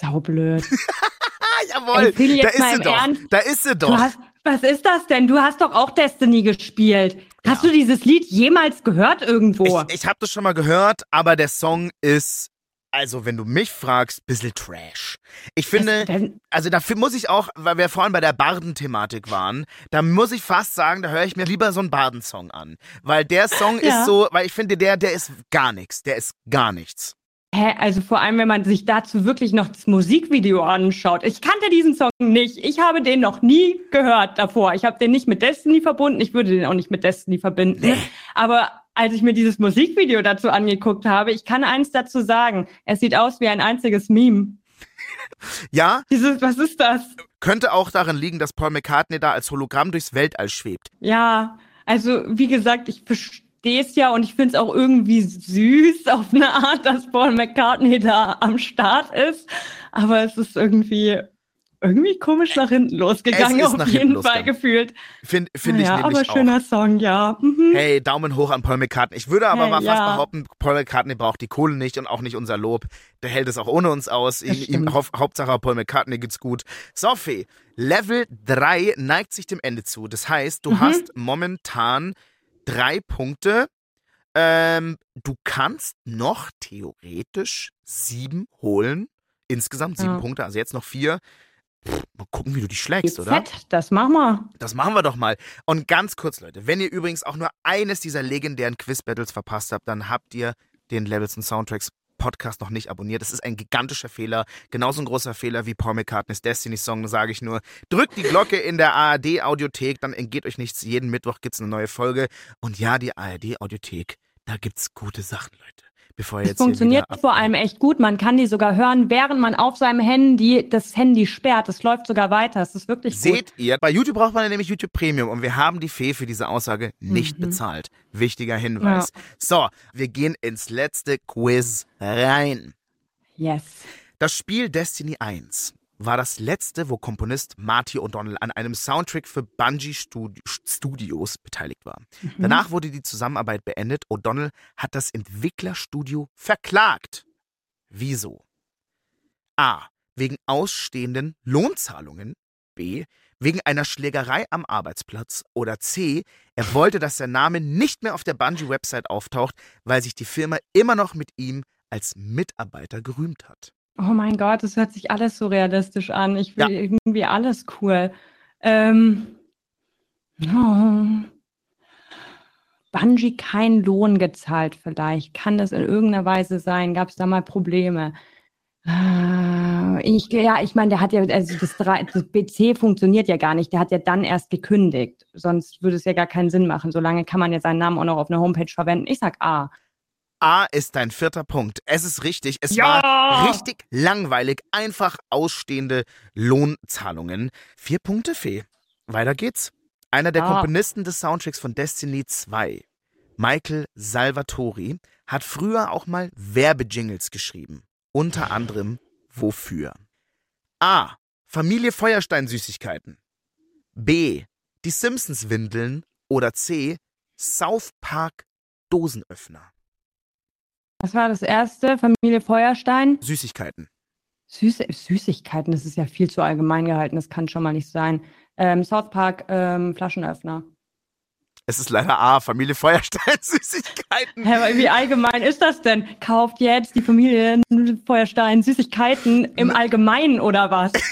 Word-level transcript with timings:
Saublöd. 0.02 0.64
Jawohl, 1.74 2.06
Ey, 2.08 2.14
Phil, 2.14 2.28
da 2.30 2.44
jetzt 2.44 2.54
ist 2.56 2.60
mal 2.60 2.76
sie 2.76 2.82
doch. 2.84 2.98
Ernst. 3.02 3.22
Da 3.30 3.38
ist 3.40 3.64
sie 3.64 3.76
doch. 3.76 3.98
hast, 3.98 4.18
was 4.44 4.64
ist 4.64 4.86
das 4.86 5.08
denn? 5.08 5.28
Du 5.28 5.40
hast 5.40 5.62
doch 5.62 5.74
auch 5.74 5.92
Destiny 5.92 6.42
gespielt. 6.44 7.18
Hast 7.48 7.64
Ja. 7.64 7.70
du 7.70 7.76
dieses 7.76 8.06
Lied 8.06 8.26
jemals 8.30 8.84
gehört 8.84 9.22
irgendwo? 9.22 9.82
Ich, 9.88 9.96
ich 9.96 10.06
habe 10.06 10.18
das 10.20 10.32
schon 10.32 10.44
mal 10.44 10.54
gehört, 10.54 11.04
aber 11.12 11.36
der 11.36 11.48
Song 11.48 11.90
ist, 12.02 12.50
also 12.96 13.26
wenn 13.26 13.36
du 13.38 13.46
mich 13.46 13.72
fragst, 13.72 14.26
bisschen 14.26 14.54
Trash. 14.56 15.18
Ich 15.54 15.68
finde, 15.68 16.32
also 16.50 16.70
dafür 16.70 16.96
muss 16.98 17.14
ich 17.14 17.30
auch, 17.30 17.50
weil 17.56 17.78
wir 17.78 17.90
vorhin 17.90 18.14
bei 18.14 18.22
der 18.22 18.34
Barden-Thematik 18.34 19.30
waren, 19.30 19.66
da 19.92 20.02
muss 20.02 20.32
ich 20.32 20.42
fast 20.42 20.76
sagen, 20.76 21.02
da 21.02 21.10
höre 21.10 21.26
ich 21.26 21.36
mir 21.36 21.44
lieber 21.46 21.72
so 21.74 21.82
einen 21.82 21.90
Barden-Song 21.90 22.52
an. 22.52 22.78
Weil 23.04 23.26
der 23.26 23.48
Song 23.50 23.80
Ja. 23.82 24.00
ist 24.00 24.06
so, 24.06 24.28
weil 24.32 24.46
ich 24.46 24.54
finde, 24.54 24.78
der, 24.78 24.96
der 24.98 25.12
ist 25.12 25.32
gar 25.52 25.74
nichts. 25.74 26.04
Der 26.04 26.16
ist 26.16 26.32
gar 26.50 26.72
nichts. 26.72 27.16
Hä, 27.54 27.74
also 27.78 28.02
vor 28.02 28.20
allem, 28.20 28.38
wenn 28.38 28.48
man 28.48 28.64
sich 28.66 28.86
dazu 28.86 29.24
wirklich 29.24 29.54
noch 29.54 29.68
das 29.70 29.88
Musikvideo 29.88 30.62
anschaut. 30.64 31.24
Ich 31.24 31.40
kannte 31.42 31.70
diesen 31.72 31.96
Song 31.96 32.10
nicht. 32.20 32.58
Ich 32.58 32.80
habe 32.80 33.02
den 33.02 33.20
noch 33.22 33.42
nie 33.42 33.80
gehört 33.92 34.38
davor. 34.38 34.74
Ich 34.74 34.84
habe 34.84 34.98
den 35.00 35.12
nicht 35.12 35.28
mit 35.28 35.42
Destiny 35.42 35.80
verbunden. 35.82 36.20
Ich 36.22 36.34
würde 36.34 36.50
den 36.52 36.66
auch 36.66 36.74
nicht 36.74 36.92
mit 36.92 37.04
Destiny 37.04 37.40
verbinden. 37.40 37.98
Aber 38.34 38.72
als 38.96 39.14
ich 39.14 39.22
mir 39.22 39.34
dieses 39.34 39.60
Musikvideo 39.60 40.22
dazu 40.22 40.50
angeguckt 40.50 41.06
habe, 41.06 41.32
ich 41.32 41.46
kann 41.46 41.64
eins 41.64 41.92
dazu 41.92 42.22
sagen. 42.22 42.68
Es 42.86 43.00
sieht 43.02 43.16
aus 43.16 43.40
wie 43.40 43.48
ein 43.48 43.62
einziges 43.62 44.10
Meme. 44.10 44.54
Ja, 45.72 46.02
Dieses, 46.10 46.42
was 46.42 46.58
ist 46.58 46.80
das? 46.80 47.02
könnte 47.40 47.74
auch 47.74 47.92
darin 47.92 48.16
liegen, 48.16 48.40
dass 48.40 48.54
Paul 48.54 48.72
McCartney 48.72 49.20
da 49.20 49.32
als 49.34 49.52
Hologramm 49.52 49.92
durchs 49.92 50.14
Weltall 50.14 50.50
schwebt. 50.50 50.90
Ja, 51.00 51.60
also 51.86 52.24
wie 52.28 52.48
gesagt, 52.48 52.90
ich 52.90 53.04
verstehe 53.06 53.82
es 53.82 53.96
ja 53.96 54.12
und 54.14 54.24
ich 54.24 54.34
finde 54.34 54.56
es 54.56 54.60
auch 54.60 54.74
irgendwie 54.74 55.22
süß 55.22 56.08
auf 56.12 56.34
eine 56.34 56.50
Art, 56.52 56.86
dass 56.86 57.10
Paul 57.12 57.32
McCartney 57.32 58.00
da 58.00 58.38
am 58.40 58.58
Start 58.58 59.14
ist. 59.16 59.48
Aber 59.92 60.24
es 60.24 60.38
ist 60.38 60.56
irgendwie 60.56 61.20
irgendwie 61.82 62.18
komisch 62.20 62.56
nach 62.56 62.70
hinten 62.70 62.96
losgegangen, 62.98 63.60
Es 63.60 63.66
ist 63.68 63.74
nach 63.78 63.86
auf 63.86 63.92
hinten 63.92 63.98
jeden 64.10 64.14
Fall 64.24 64.44
losgegangen. 64.44 64.46
gefühlt. 64.46 64.94
Finde 65.24 65.52
find 65.56 65.80
ich 65.80 65.86
ja, 65.86 65.98
nämlich 65.98 66.18
aber 66.18 66.30
auch. 66.30 66.34
schöner 66.36 66.62
Song, 66.62 67.00
ja. 67.00 67.38
Mhm. 67.42 67.72
Hey, 67.74 68.02
Daumen 68.02 68.36
hoch 68.36 68.52
an 68.52 68.62
Paul 68.62 68.78
McCartney. 68.78 69.18
Ich 69.18 69.30
würde 69.30 69.48
aber 69.50 69.64
Hey, 69.64 69.70
mal 69.72 69.82
fast 69.82 69.88
ja. 70.00 70.14
behaupten, 70.16 70.46
Paul 70.60 70.74
McCartney 70.76 71.16
braucht 71.16 71.42
die 71.42 71.48
Kohle 71.48 71.76
nicht 71.76 71.98
und 71.98 72.08
auch 72.08 72.22
nicht 72.22 72.36
unser 72.36 72.58
Lob. 72.58 72.86
Der 73.24 73.30
hält 73.30 73.48
es 73.48 73.58
auch 73.58 73.68
ohne 73.68 73.90
uns 73.92 74.08
aus. 74.08 74.42
Ihm, 74.42 74.54
ihm, 74.68 74.94
hau 74.94 75.04
Hauptsache 75.16 75.58
Paul 75.60 75.76
McCartney 75.76 76.18
geht's 76.18 76.40
gut. 76.40 76.64
Sophie, 76.94 77.46
Level 77.76 78.26
3 78.46 78.94
neigt 78.98 79.34
sich 79.34 79.46
dem 79.48 79.60
Ende 79.62 79.84
zu. 79.84 80.08
Das 80.08 80.30
heißt, 80.30 80.66
du 80.66 80.72
Mhm. 80.72 80.80
hast 80.80 81.12
momentan 81.16 82.14
drei 82.66 83.00
Punkte. 83.08 83.68
Ähm, 84.38 84.98
du 85.24 85.36
kannst 85.46 85.96
noch 86.04 86.50
theoretisch 86.60 87.70
sieben 87.84 88.48
holen. 88.62 89.08
Insgesamt 89.48 89.98
sieben 89.98 90.16
Ja. 90.16 90.20
Punkte, 90.20 90.44
also 90.44 90.58
jetzt 90.58 90.74
noch 90.74 90.84
vier. 90.84 91.20
Pff, 91.88 92.04
mal 92.18 92.26
gucken, 92.32 92.56
wie 92.56 92.62
du 92.62 92.68
die 92.68 92.76
schlägst, 92.76 93.20
oder? 93.20 93.44
Das 93.70 93.92
machen 93.92 94.14
wir. 94.14 94.50
Das 94.60 94.74
machen 94.74 94.94
wir 94.94 95.04
doch 95.04 95.16
mal. 95.16 95.38
Und 95.66 95.88
ganz 95.88 96.16
kurz, 96.16 96.42
Leute, 96.42 96.68
wenn 96.68 96.82
ihr 96.82 96.92
übrigens 96.92 97.24
auch 97.24 97.36
nur 97.36 97.50
eines 97.64 98.00
dieser 98.00 98.24
legendären 98.24 98.78
Quiz-Battles 98.78 99.32
verpasst 99.32 99.72
habt, 99.72 99.88
dann 99.88 100.10
habt 100.10 100.34
ihr 100.34 100.54
den 100.92 101.06
Levels 101.06 101.36
und 101.38 101.44
Soundtracks 101.44 101.90
Podcast 102.18 102.62
noch 102.62 102.70
nicht 102.70 102.90
abonniert. 102.90 103.22
Das 103.22 103.32
ist 103.32 103.44
ein 103.44 103.58
gigantischer 103.58 104.10
Fehler. 104.10 104.46
Genauso 104.72 105.02
ein 105.02 105.06
großer 105.06 105.34
Fehler 105.34 105.66
wie 105.66 105.76
Paul 105.76 105.96
McCartneys 105.96 106.42
Destiny-Song, 106.42 107.08
sage 107.08 107.32
ich 107.32 107.42
nur. 107.42 107.60
Drückt 107.90 108.18
die 108.18 108.24
Glocke 108.24 108.58
in 108.58 108.78
der 108.78 108.94
ARD-Audiothek, 108.94 110.00
dann 110.00 110.14
entgeht 110.14 110.46
euch 110.46 110.58
nichts. 110.58 110.82
Jeden 110.82 111.10
Mittwoch 111.10 111.40
gibt's 111.42 111.60
eine 111.60 111.70
neue 111.70 111.88
Folge. 111.88 112.28
Und 112.62 112.80
ja, 112.80 112.98
die 113.00 113.16
ARD-Audiothek, 113.16 114.16
da 114.46 114.58
gibt's 114.58 114.94
gute 114.94 115.22
Sachen, 115.22 115.52
Leute. 115.60 115.85
Bevor 116.18 116.40
Es 116.42 116.48
jetzt 116.48 116.58
hier 116.60 116.66
funktioniert 116.66 117.06
vor 117.20 117.34
allem 117.36 117.54
echt 117.56 117.78
gut. 117.80 118.00
Man 118.00 118.18
kann 118.18 118.38
die 118.38 118.48
sogar 118.48 118.76
hören, 118.76 119.10
während 119.10 119.40
man 119.42 119.54
auf 119.54 119.76
seinem 119.76 120.00
Handy 120.00 120.68
das 120.70 120.96
Handy 120.96 121.28
sperrt. 121.28 121.68
Das 121.68 121.84
läuft 121.84 122.08
sogar 122.08 122.30
weiter. 122.30 122.62
Es 122.62 122.74
ist 122.74 122.88
wirklich 122.88 123.16
gut. 123.16 123.22
Seht 123.22 123.54
ihr, 123.58 123.78
bei 123.80 123.90
YouTube 123.90 124.16
braucht 124.16 124.34
man 124.34 124.44
ja 124.44 124.50
nämlich 124.50 124.70
YouTube 124.70 124.94
Premium 124.94 125.28
und 125.30 125.42
wir 125.42 125.58
haben 125.58 125.82
die 125.82 125.90
Fee 125.90 126.14
für 126.14 126.26
diese 126.26 126.48
Aussage 126.48 126.92
nicht 127.02 127.38
Mhm. 127.38 127.44
bezahlt. 127.44 127.88
Wichtiger 128.14 128.56
Hinweis. 128.56 129.10
So, 129.38 129.68
wir 129.94 130.08
gehen 130.08 130.36
ins 130.42 130.70
letzte 130.70 131.18
Quiz 131.18 131.86
rein. 132.00 132.74
Yes. 133.36 133.64
Das 134.18 134.32
Spiel 134.34 134.70
Destiny 134.70 135.18
1 135.20 135.74
war 135.98 136.18
das 136.18 136.40
letzte, 136.40 136.90
wo 136.90 136.98
Komponist 136.98 137.58
Marty 137.58 138.00
O'Donnell 138.00 138.38
an 138.40 138.52
einem 138.52 138.76
Soundtrack 138.76 139.28
für 139.28 139.44
Bungie 139.44 139.94
Studi 139.94 140.42
Studios 140.46 141.38
beteiligt 141.38 141.86
war. 141.86 142.02
Danach 142.38 142.72
wurde 142.72 142.92
die 142.92 143.02
Zusammenarbeit 143.02 143.64
beendet. 143.66 144.04
O'Donnell 144.10 144.50
hat 144.78 144.96
das 144.96 145.12
Entwicklerstudio 145.12 146.30
verklagt. 146.34 147.26
Wieso? 147.90 148.46
A. 149.56 149.88
Wegen 150.16 150.38
ausstehenden 150.46 151.36
Lohnzahlungen. 151.44 152.36
B. 152.76 153.06
Wegen 153.40 153.60
einer 153.66 153.86
Schlägerei 153.86 154.46
am 154.50 154.66
Arbeitsplatz. 154.66 155.44
Oder 155.54 155.80
C. 155.80 156.24
Er 156.56 156.74
wollte, 156.74 157.00
dass 157.00 157.18
der 157.18 157.28
Name 157.28 157.62
nicht 157.62 158.04
mehr 158.04 158.16
auf 158.16 158.24
der 158.24 158.34
Bungie-Website 158.34 159.10
auftaucht, 159.10 159.56
weil 159.84 160.02
sich 160.02 160.16
die 160.16 160.26
Firma 160.26 160.58
immer 160.74 160.96
noch 160.96 161.14
mit 161.14 161.30
ihm 161.38 161.64
als 161.90 162.14
Mitarbeiter 162.16 163.02
gerühmt 163.02 163.48
hat. 163.48 163.72
Oh 163.98 164.02
mein 164.14 164.38
Gott, 164.38 164.64
das 164.64 164.76
hört 164.76 164.92
sich 164.92 165.10
alles 165.12 165.38
so 165.38 165.48
realistisch 165.48 166.10
an. 166.12 166.36
Ich 166.36 166.58
will 166.58 166.70
Ja. 166.70 166.82
irgendwie 166.82 167.24
alles 167.26 167.66
cool. 167.82 168.12
Ähm, 168.62 169.28
oh. 170.44 171.06
Bungie 172.92 173.36
keinen 173.38 173.84
Lohn 173.84 174.18
gezahlt 174.20 174.76
vielleicht. 174.76 175.34
Kann 175.34 175.58
das 175.58 175.72
in 175.72 175.82
irgendeiner 175.82 176.26
Weise 176.26 176.60
sein? 176.60 176.94
Gab 176.94 177.10
es 177.10 177.16
da 177.16 177.26
mal 177.26 177.42
Probleme? 177.42 178.14
Äh, 178.86 180.02
Ich, 180.04 180.28
ja, 180.32 180.62
ich 180.62 180.76
meine, 180.76 180.90
der 180.90 181.02
hat 181.02 181.14
ja, 181.14 181.22
also 181.22 181.58
das, 181.58 181.76
das 181.78 182.24
BC 182.28 182.78
funktioniert 182.78 183.28
ja 183.28 183.38
gar 183.38 183.56
nicht. 183.56 183.72
Der 183.74 183.80
hat 183.80 183.92
ja 183.92 183.98
dann 183.98 184.24
erst 184.24 184.50
gekündigt. 184.50 185.26
Sonst 185.34 185.82
würde 185.82 185.96
es 185.96 186.04
ja 186.06 186.14
gar 186.14 186.28
keinen 186.28 186.50
Sinn 186.50 186.68
machen. 186.68 186.92
Solange 186.92 187.24
kann 187.26 187.40
man 187.40 187.52
ja 187.54 187.60
seinen 187.62 187.80
Namen 187.80 187.98
auch 187.98 188.04
noch 188.04 188.18
auf 188.18 188.30
einer 188.30 188.40
Homepage 188.42 188.72
verwenden. 188.72 189.06
Ich 189.08 189.20
sag 189.20 189.38
A. 189.40 189.70
A 190.40 190.66
ist 190.72 190.96
dein 190.96 191.12
vierter 191.12 191.44
Punkt. 191.44 191.80
Es 191.86 192.04
ist 192.04 192.24
richtig. 192.24 192.58
Es 192.62 192.76
Ja! 192.76 193.02
war 193.02 193.50
richtig 193.50 193.86
langweilig. 193.90 194.62
Einfach 194.72 195.18
ausstehende 195.30 196.04
Lohnzahlungen. 196.34 197.50
Vier 197.78 198.00
Punkte, 198.00 198.36
Fee. 198.36 198.64
Weiter 199.08 199.34
geht's. 199.34 199.72
Einer 200.12 200.32
der 200.32 200.44
Ah. 200.44 200.48
Komponisten 200.54 201.04
des 201.04 201.20
Soundtracks 201.20 201.60
von 201.60 201.74
Destiny 201.76 202.26
2, 202.26 202.84
Michael 203.38 203.86
Salvatori, 203.96 205.00
hat 205.28 205.44
früher 205.44 205.92
auch 205.92 206.08
mal 206.08 206.30
Werbejingles 206.36 207.32
geschrieben. 207.32 207.84
Unter 208.12 208.52
anderem 208.52 209.00
wofür? 209.34 209.94
A. 210.80 211.16
Familie 211.48 211.92
Feuerstein 211.92 212.48
Süßigkeiten. 212.48 213.18
B. 213.94 214.46
Die 214.86 214.92
Simpsons 214.92 215.50
Windeln. 215.50 216.04
Oder 216.28 216.54
C. 216.54 216.98
South 217.38 217.92
Park 218.02 218.46
Dosenöffner. 218.90 219.72
Was 221.02 221.14
war 221.14 221.30
das 221.30 221.42
erste? 221.42 221.98
Familie 221.98 222.42
Feuerstein? 222.42 223.18
Süßigkeiten. 223.22 223.88
Süß 224.48 224.84
Süßigkeiten, 224.90 225.72
das 225.72 225.86
ist 225.86 225.98
ja 225.98 226.06
viel 226.06 226.30
zu 226.30 226.42
allgemein 226.42 226.86
gehalten. 226.86 227.16
Das 227.16 227.30
kann 227.30 227.48
schon 227.48 227.64
mal 227.64 227.74
nicht 227.74 227.90
sein. 227.90 228.22
Ähm, 228.58 228.84
South 228.84 229.10
Park 229.10 229.46
ähm, 229.50 229.96
Flaschenöffner. 229.96 230.64
Es 231.68 231.80
ist 231.80 231.90
leider 231.90 232.20
A, 232.20 232.40
Familie 232.40 232.76
Feuerstein 232.76 233.38
Süßigkeiten. 233.42 234.46
Hä, 234.46 234.54
aber 234.54 234.78
wie 234.78 234.88
allgemein 234.88 235.42
ist 235.42 235.62
das 235.62 235.82
denn? 235.82 236.08
Kauft 236.20 236.62
jetzt 236.62 236.96
die 236.96 237.02
Familie 237.02 237.62
Feuerstein 238.06 238.62
Süßigkeiten 238.62 239.46
im 239.56 239.72
Allgemeinen 239.72 240.40
oder 240.40 240.70
was? 240.70 240.94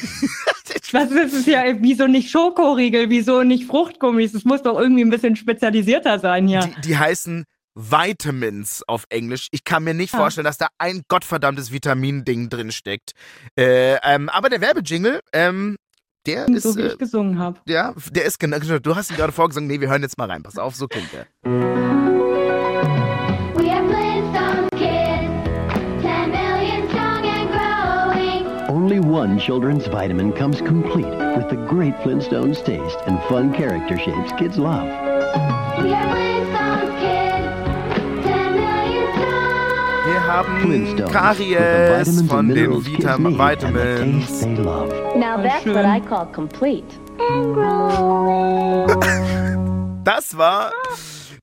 Was 0.92 1.10
ist 1.10 1.34
es 1.34 1.46
ja? 1.48 1.64
Wieso 1.80 2.06
nicht 2.06 2.30
Schokoriegel? 2.30 3.10
Wieso 3.10 3.42
nicht 3.42 3.66
Fruchtgummis? 3.66 4.36
Es 4.36 4.46
muss 4.46 4.62
doch 4.62 4.80
irgendwie 4.80 5.04
ein 5.04 5.10
bisschen 5.10 5.36
spezialisierter 5.36 6.20
sein 6.20 6.48
hier. 6.48 6.60
Die, 6.60 6.82
die 6.82 6.98
heißen 6.98 7.46
Vitamins 7.76 8.84
auf 8.88 9.06
Englisch. 9.10 9.48
Ich 9.52 9.64
kann 9.64 9.84
mir 9.84 9.94
nicht 9.94 10.14
Ah. 10.14 10.18
vorstellen, 10.18 10.46
dass 10.46 10.58
da 10.58 10.68
ein 10.78 11.04
gottverdammtes 11.08 11.72
Vitamin-Ding 11.72 12.50
drin 12.50 12.72
steckt. 12.72 13.12
Äh, 13.58 13.96
ähm, 14.04 14.30
aber 14.30 14.50
der 14.50 14.62
Werbejingle, 14.62 15.20
ähm, 15.34 15.78
der 16.26 16.48
ist, 16.48 16.64
so 16.64 16.76
wie 16.78 16.82
äh, 16.84 16.88
ich 16.88 16.98
gesungen 16.98 17.38
habe. 17.40 17.60
ja, 17.68 17.94
der 18.12 18.24
ist 18.26 18.40
genau, 18.40 18.58
du 18.60 18.96
hast 18.96 19.12
ihn 19.12 19.18
gerade 19.18 19.34
vorgesungen. 19.34 19.68
Nee, 19.68 19.80
wir 19.82 19.90
hören 19.90 20.02
jetzt 20.04 20.18
mal 20.18 20.30
rein. 20.30 20.44
Pass 20.44 20.58
auf, 20.58 20.76
so 20.76 20.88
klingt 20.88 21.12
der. 21.14 21.28
We 21.44 21.52
are 23.70 23.86
Flintstone 23.88 24.70
kids, 24.72 25.30
10 26.02 26.32
million 26.32 26.88
strong 26.90 27.26
and 27.26 27.52
growing. 27.52 28.46
Only 28.70 29.00
one 29.00 29.38
children's 29.38 29.86
vitamin 29.88 30.34
comes 30.34 30.60
complete 30.64 31.06
with 31.36 31.50
the 31.50 31.58
great 31.68 31.96
Flintstones 32.04 32.64
taste 32.64 33.00
and 33.06 33.20
fun 33.28 33.52
character 33.54 33.98
shapes 33.98 34.32
kids 34.38 34.58
love. 34.58 34.88
Haben 40.34 40.62
Flintstones 40.62 40.98
with 40.98 41.06
the 41.06 41.14
Karies 41.14 41.56
vitamins 41.56 42.18
and 42.20 42.30
von 42.30 42.48
den 42.48 42.56
minerals 42.56 42.86
kids 42.86 42.98
Vita 42.98 43.18
need 43.18 43.26
and 43.26 43.36
the 43.36 43.44
Vitamins. 43.44 44.28
taste 44.28 44.42
they 44.42 44.56
love. 44.56 44.90
Now 45.16 45.38
that's 45.42 45.66
what. 45.66 45.86
I 45.86 46.00
call 46.00 46.26
complete. 46.26 46.90
Das 50.04 50.38
war 50.38 50.72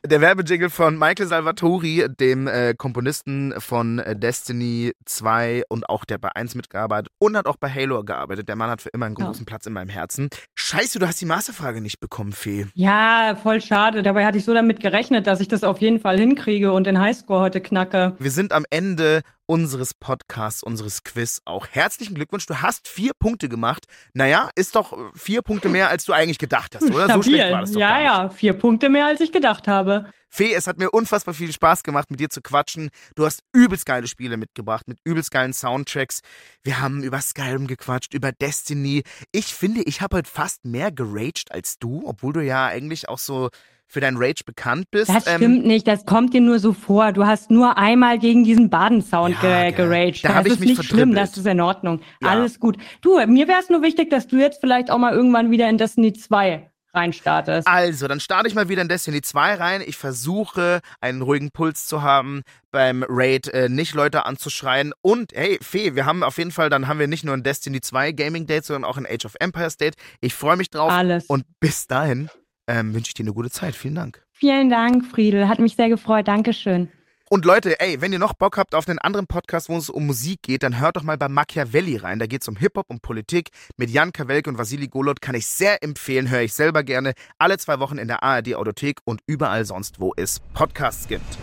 der 0.06 0.20
Werbejingle 0.20 0.70
von 0.70 0.98
Michael 0.98 1.26
Salvatori, 1.26 2.06
dem 2.18 2.46
äh, 2.46 2.74
Komponisten 2.74 3.52
von 3.58 3.98
äh, 3.98 4.16
Destiny 4.16 4.92
2 5.04 5.64
und 5.68 5.88
auch 5.90 6.04
der 6.06 6.16
bei 6.18 6.30
1 6.34 6.54
mitgearbeitet 6.54 7.12
und 7.18 7.36
hat 7.36 7.46
auch 7.46 7.56
bei 7.56 7.68
Halo 7.68 8.02
gearbeitet. 8.02 8.48
Der 8.48 8.56
Mann 8.56 8.70
hat 8.70 8.80
für 8.80 8.88
immer 8.90 9.06
einen 9.06 9.16
Ja. 9.18 9.26
großen 9.26 9.44
Platz 9.44 9.66
in 9.66 9.72
meinem 9.74 9.90
Herzen. 9.90 10.28
Scheiße, 10.54 10.98
du 10.98 11.06
hast 11.06 11.20
die 11.20 11.26
Masterfrage 11.26 11.80
nicht 11.82 12.00
bekommen, 12.00 12.32
Fee. 12.32 12.66
Ja, 12.74 13.36
voll 13.42 13.60
schade. 13.60 14.02
Dabei 14.02 14.24
hatte 14.24 14.38
ich 14.38 14.44
so 14.44 14.54
damit 14.54 14.80
gerechnet, 14.80 15.26
dass 15.26 15.40
ich 15.40 15.48
das 15.48 15.64
auf 15.64 15.78
jeden 15.80 16.00
Fall 16.00 16.18
hinkriege 16.18 16.72
und 16.72 16.86
den 16.86 16.98
Highscore 16.98 17.40
heute 17.40 17.60
knacke. 17.60 18.14
Wir 18.18 18.30
sind 18.30 18.52
am 18.52 18.64
Ende 18.70 19.20
unseres 19.50 19.94
Podcasts, 19.94 20.62
unseres 20.62 21.02
Quiz 21.02 21.42
auch. 21.44 21.66
Herzlichen 21.66 22.14
Glückwunsch, 22.14 22.46
du 22.46 22.62
hast 22.62 22.86
vier 22.86 23.10
Punkte 23.18 23.48
gemacht. 23.48 23.86
Naja, 24.14 24.48
ist 24.54 24.76
doch 24.76 24.92
äh, 24.92 24.96
vier 25.16 25.42
Punkte 25.42 25.68
mehr, 25.68 25.88
als 25.88 26.04
du 26.04 26.12
eigentlich 26.12 26.38
gedacht 26.38 26.76
hast, 26.76 26.84
oder? 26.84 27.08
So 27.14 27.22
schlecht 27.24 27.50
war 27.50 27.62
das 27.62 27.72
doch 27.72 27.80
ja, 27.80 28.00
ja, 28.00 28.28
vier 28.28 28.52
Punkte 28.52 28.88
mehr, 28.88 29.06
als 29.06 29.20
ich 29.20 29.32
gedacht 29.32 29.66
habe. 29.66 30.08
Fee, 30.28 30.54
es 30.54 30.68
hat 30.68 30.78
mir 30.78 30.92
unfassbar 30.92 31.34
viel 31.34 31.52
Spaß 31.52 31.82
gemacht, 31.82 32.12
mit 32.12 32.20
dir 32.20 32.30
zu 32.30 32.40
quatschen. 32.40 32.90
Du 33.16 33.26
hast 33.26 33.42
übelst 33.52 33.86
geile 33.86 34.06
Spiele 34.06 34.36
mitgebracht, 34.36 34.86
mit 34.86 34.98
übelst 35.02 35.32
geilen 35.32 35.52
Soundtracks. 35.52 36.20
Wir 36.62 36.80
haben 36.80 37.02
über 37.02 37.20
Skyrim 37.20 37.66
gequatscht, 37.66 38.14
über 38.14 38.30
Destiny. 38.30 39.02
Ich 39.32 39.46
finde, 39.46 39.82
ich 39.82 40.00
habe 40.00 40.18
heute 40.18 40.30
fast 40.30 40.64
mehr 40.64 40.92
geraged 40.92 41.50
als 41.50 41.80
du, 41.80 42.02
obwohl 42.06 42.32
du 42.32 42.40
ja 42.40 42.66
eigentlich 42.66 43.08
auch 43.08 43.18
so 43.18 43.50
für 43.90 44.00
dein 44.00 44.16
Rage 44.16 44.44
bekannt 44.46 44.86
bist. 44.92 45.10
Das 45.10 45.26
Ähm, 45.26 45.36
stimmt 45.36 45.66
nicht, 45.66 45.86
das 45.88 46.06
kommt 46.06 46.32
dir 46.32 46.40
nur 46.40 46.60
so 46.60 46.72
vor. 46.72 47.12
Du 47.12 47.26
hast 47.26 47.50
nur 47.50 47.76
einmal 47.76 48.20
gegen 48.20 48.44
diesen 48.44 48.70
Badensound 48.70 49.36
Ja, 49.42 49.70
ge 49.70 49.72
geraged. 49.72 50.24
Da 50.24 50.42
das 50.42 50.52
ist 50.52 50.60
mich 50.60 50.78
nicht 50.78 50.84
schlimm, 50.84 51.12
das 51.14 51.36
ist 51.36 51.46
in 51.46 51.60
Ordnung. 51.60 52.00
Ja. 52.22 52.30
Alles 52.30 52.60
gut. 52.60 52.76
Du, 53.00 53.18
mir 53.26 53.48
wäre 53.48 53.58
es 53.60 53.68
nur 53.68 53.82
wichtig, 53.82 54.08
dass 54.08 54.28
du 54.28 54.36
jetzt 54.36 54.60
vielleicht 54.60 54.90
auch 54.92 54.98
mal 54.98 55.12
irgendwann 55.12 55.50
wieder 55.50 55.68
in 55.68 55.76
Destiny 55.76 56.12
2 56.12 56.70
reinstartest. 56.94 57.66
Also, 57.66 58.08
dann 58.08 58.20
starte 58.20 58.48
ich 58.48 58.54
mal 58.54 58.68
wieder 58.68 58.82
in 58.82 58.88
Destiny 58.88 59.22
2 59.22 59.54
rein. 59.54 59.82
Ich 59.84 59.96
versuche, 59.96 60.80
einen 61.00 61.22
ruhigen 61.22 61.50
Puls 61.50 61.86
zu 61.86 62.02
haben, 62.02 62.42
beim 62.70 63.04
Raid 63.08 63.48
äh, 63.48 63.68
nicht 63.68 63.94
Leute 63.94 64.26
anzuschreien. 64.26 64.92
Und, 65.00 65.32
hey, 65.34 65.58
Fee, 65.62 65.94
wir 65.94 66.06
haben 66.06 66.22
auf 66.22 66.38
jeden 66.38 66.50
Fall, 66.52 66.70
dann 66.70 66.88
haben 66.88 66.98
wir 66.98 67.08
nicht 67.08 67.24
nur 67.24 67.34
ein 67.34 67.42
Destiny 67.42 67.80
2 67.80 68.12
Gaming 68.12 68.46
Date, 68.46 68.64
sondern 68.64 68.84
auch 68.88 68.96
ein 68.96 69.06
Age 69.06 69.24
of 69.24 69.34
Empires 69.40 69.76
Date. 69.76 69.94
Ich 70.20 70.34
freue 70.34 70.56
mich 70.56 70.70
drauf. 70.70 70.92
Alles. 70.92 71.26
Und 71.26 71.44
bis 71.60 71.86
dahin 71.86 72.28
ähm, 72.70 72.94
wünsche 72.94 73.10
ich 73.10 73.14
dir 73.14 73.24
eine 73.24 73.32
gute 73.32 73.50
Zeit. 73.50 73.74
Vielen 73.74 73.96
Dank. 73.96 74.22
Vielen 74.32 74.70
Dank, 74.70 75.04
Friedel. 75.04 75.48
Hat 75.48 75.58
mich 75.58 75.76
sehr 75.76 75.88
gefreut. 75.88 76.28
Dankeschön. 76.28 76.88
Und 77.32 77.44
Leute, 77.44 77.78
ey, 77.78 78.00
wenn 78.00 78.12
ihr 78.12 78.18
noch 78.18 78.34
Bock 78.34 78.56
habt 78.56 78.74
auf 78.74 78.88
einen 78.88 78.98
anderen 78.98 79.28
Podcast, 79.28 79.68
wo 79.68 79.76
es 79.76 79.88
um 79.88 80.06
Musik 80.06 80.42
geht, 80.42 80.64
dann 80.64 80.80
hört 80.80 80.96
doch 80.96 81.04
mal 81.04 81.16
bei 81.16 81.28
Machiavelli 81.28 81.96
rein. 81.96 82.18
Da 82.18 82.26
geht 82.26 82.42
es 82.42 82.48
um 82.48 82.56
Hip-Hop 82.56 82.86
und 82.88 83.02
Politik. 83.02 83.50
Mit 83.76 83.90
Jan 83.90 84.12
Kawelke 84.12 84.50
und 84.50 84.58
Vasili 84.58 84.88
Golot 84.88 85.20
kann 85.20 85.36
ich 85.36 85.46
sehr 85.46 85.82
empfehlen, 85.82 86.28
höre 86.28 86.42
ich 86.42 86.54
selber 86.54 86.82
gerne. 86.82 87.12
Alle 87.38 87.56
zwei 87.58 87.78
Wochen 87.78 87.98
in 87.98 88.08
der 88.08 88.24
ARD 88.24 88.56
Audiothek 88.56 88.98
und 89.04 89.20
überall 89.26 89.64
sonst, 89.64 90.00
wo 90.00 90.12
es 90.16 90.40
Podcasts 90.54 91.06
gibt. 91.06 91.38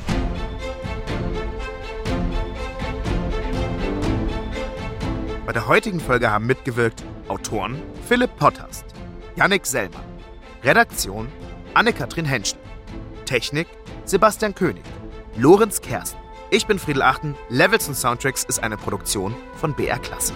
Bei 5.46 5.54
der 5.54 5.70
heutigen 5.70 6.02
Folge 6.02 6.30
haben 6.30 6.46
mitgewirkt 6.46 7.06
Autoren 7.30 7.82
Philipp 8.10 8.36
Potthast, 8.36 8.84
Yannick 9.38 9.66
Selmer, 9.66 10.04
Redaktion 10.64 11.28
Anne-Kathrin 11.74 12.26
Henschen, 12.26 12.58
Technik 13.26 13.68
Sebastian 14.06 14.56
König, 14.56 14.84
Lorenz 15.38 15.82
Kersten. 15.82 16.18
Ich 16.50 16.66
bin 16.66 16.80
Friedel 16.80 17.02
Achten. 17.02 17.36
Levels 17.50 17.88
und 17.88 17.96
Soundtracks 17.96 18.44
ist 18.46 18.64
eine 18.64 18.78
Produktion 18.78 19.36
von 19.58 19.74
BR 19.74 20.00
Classic. 20.00 20.36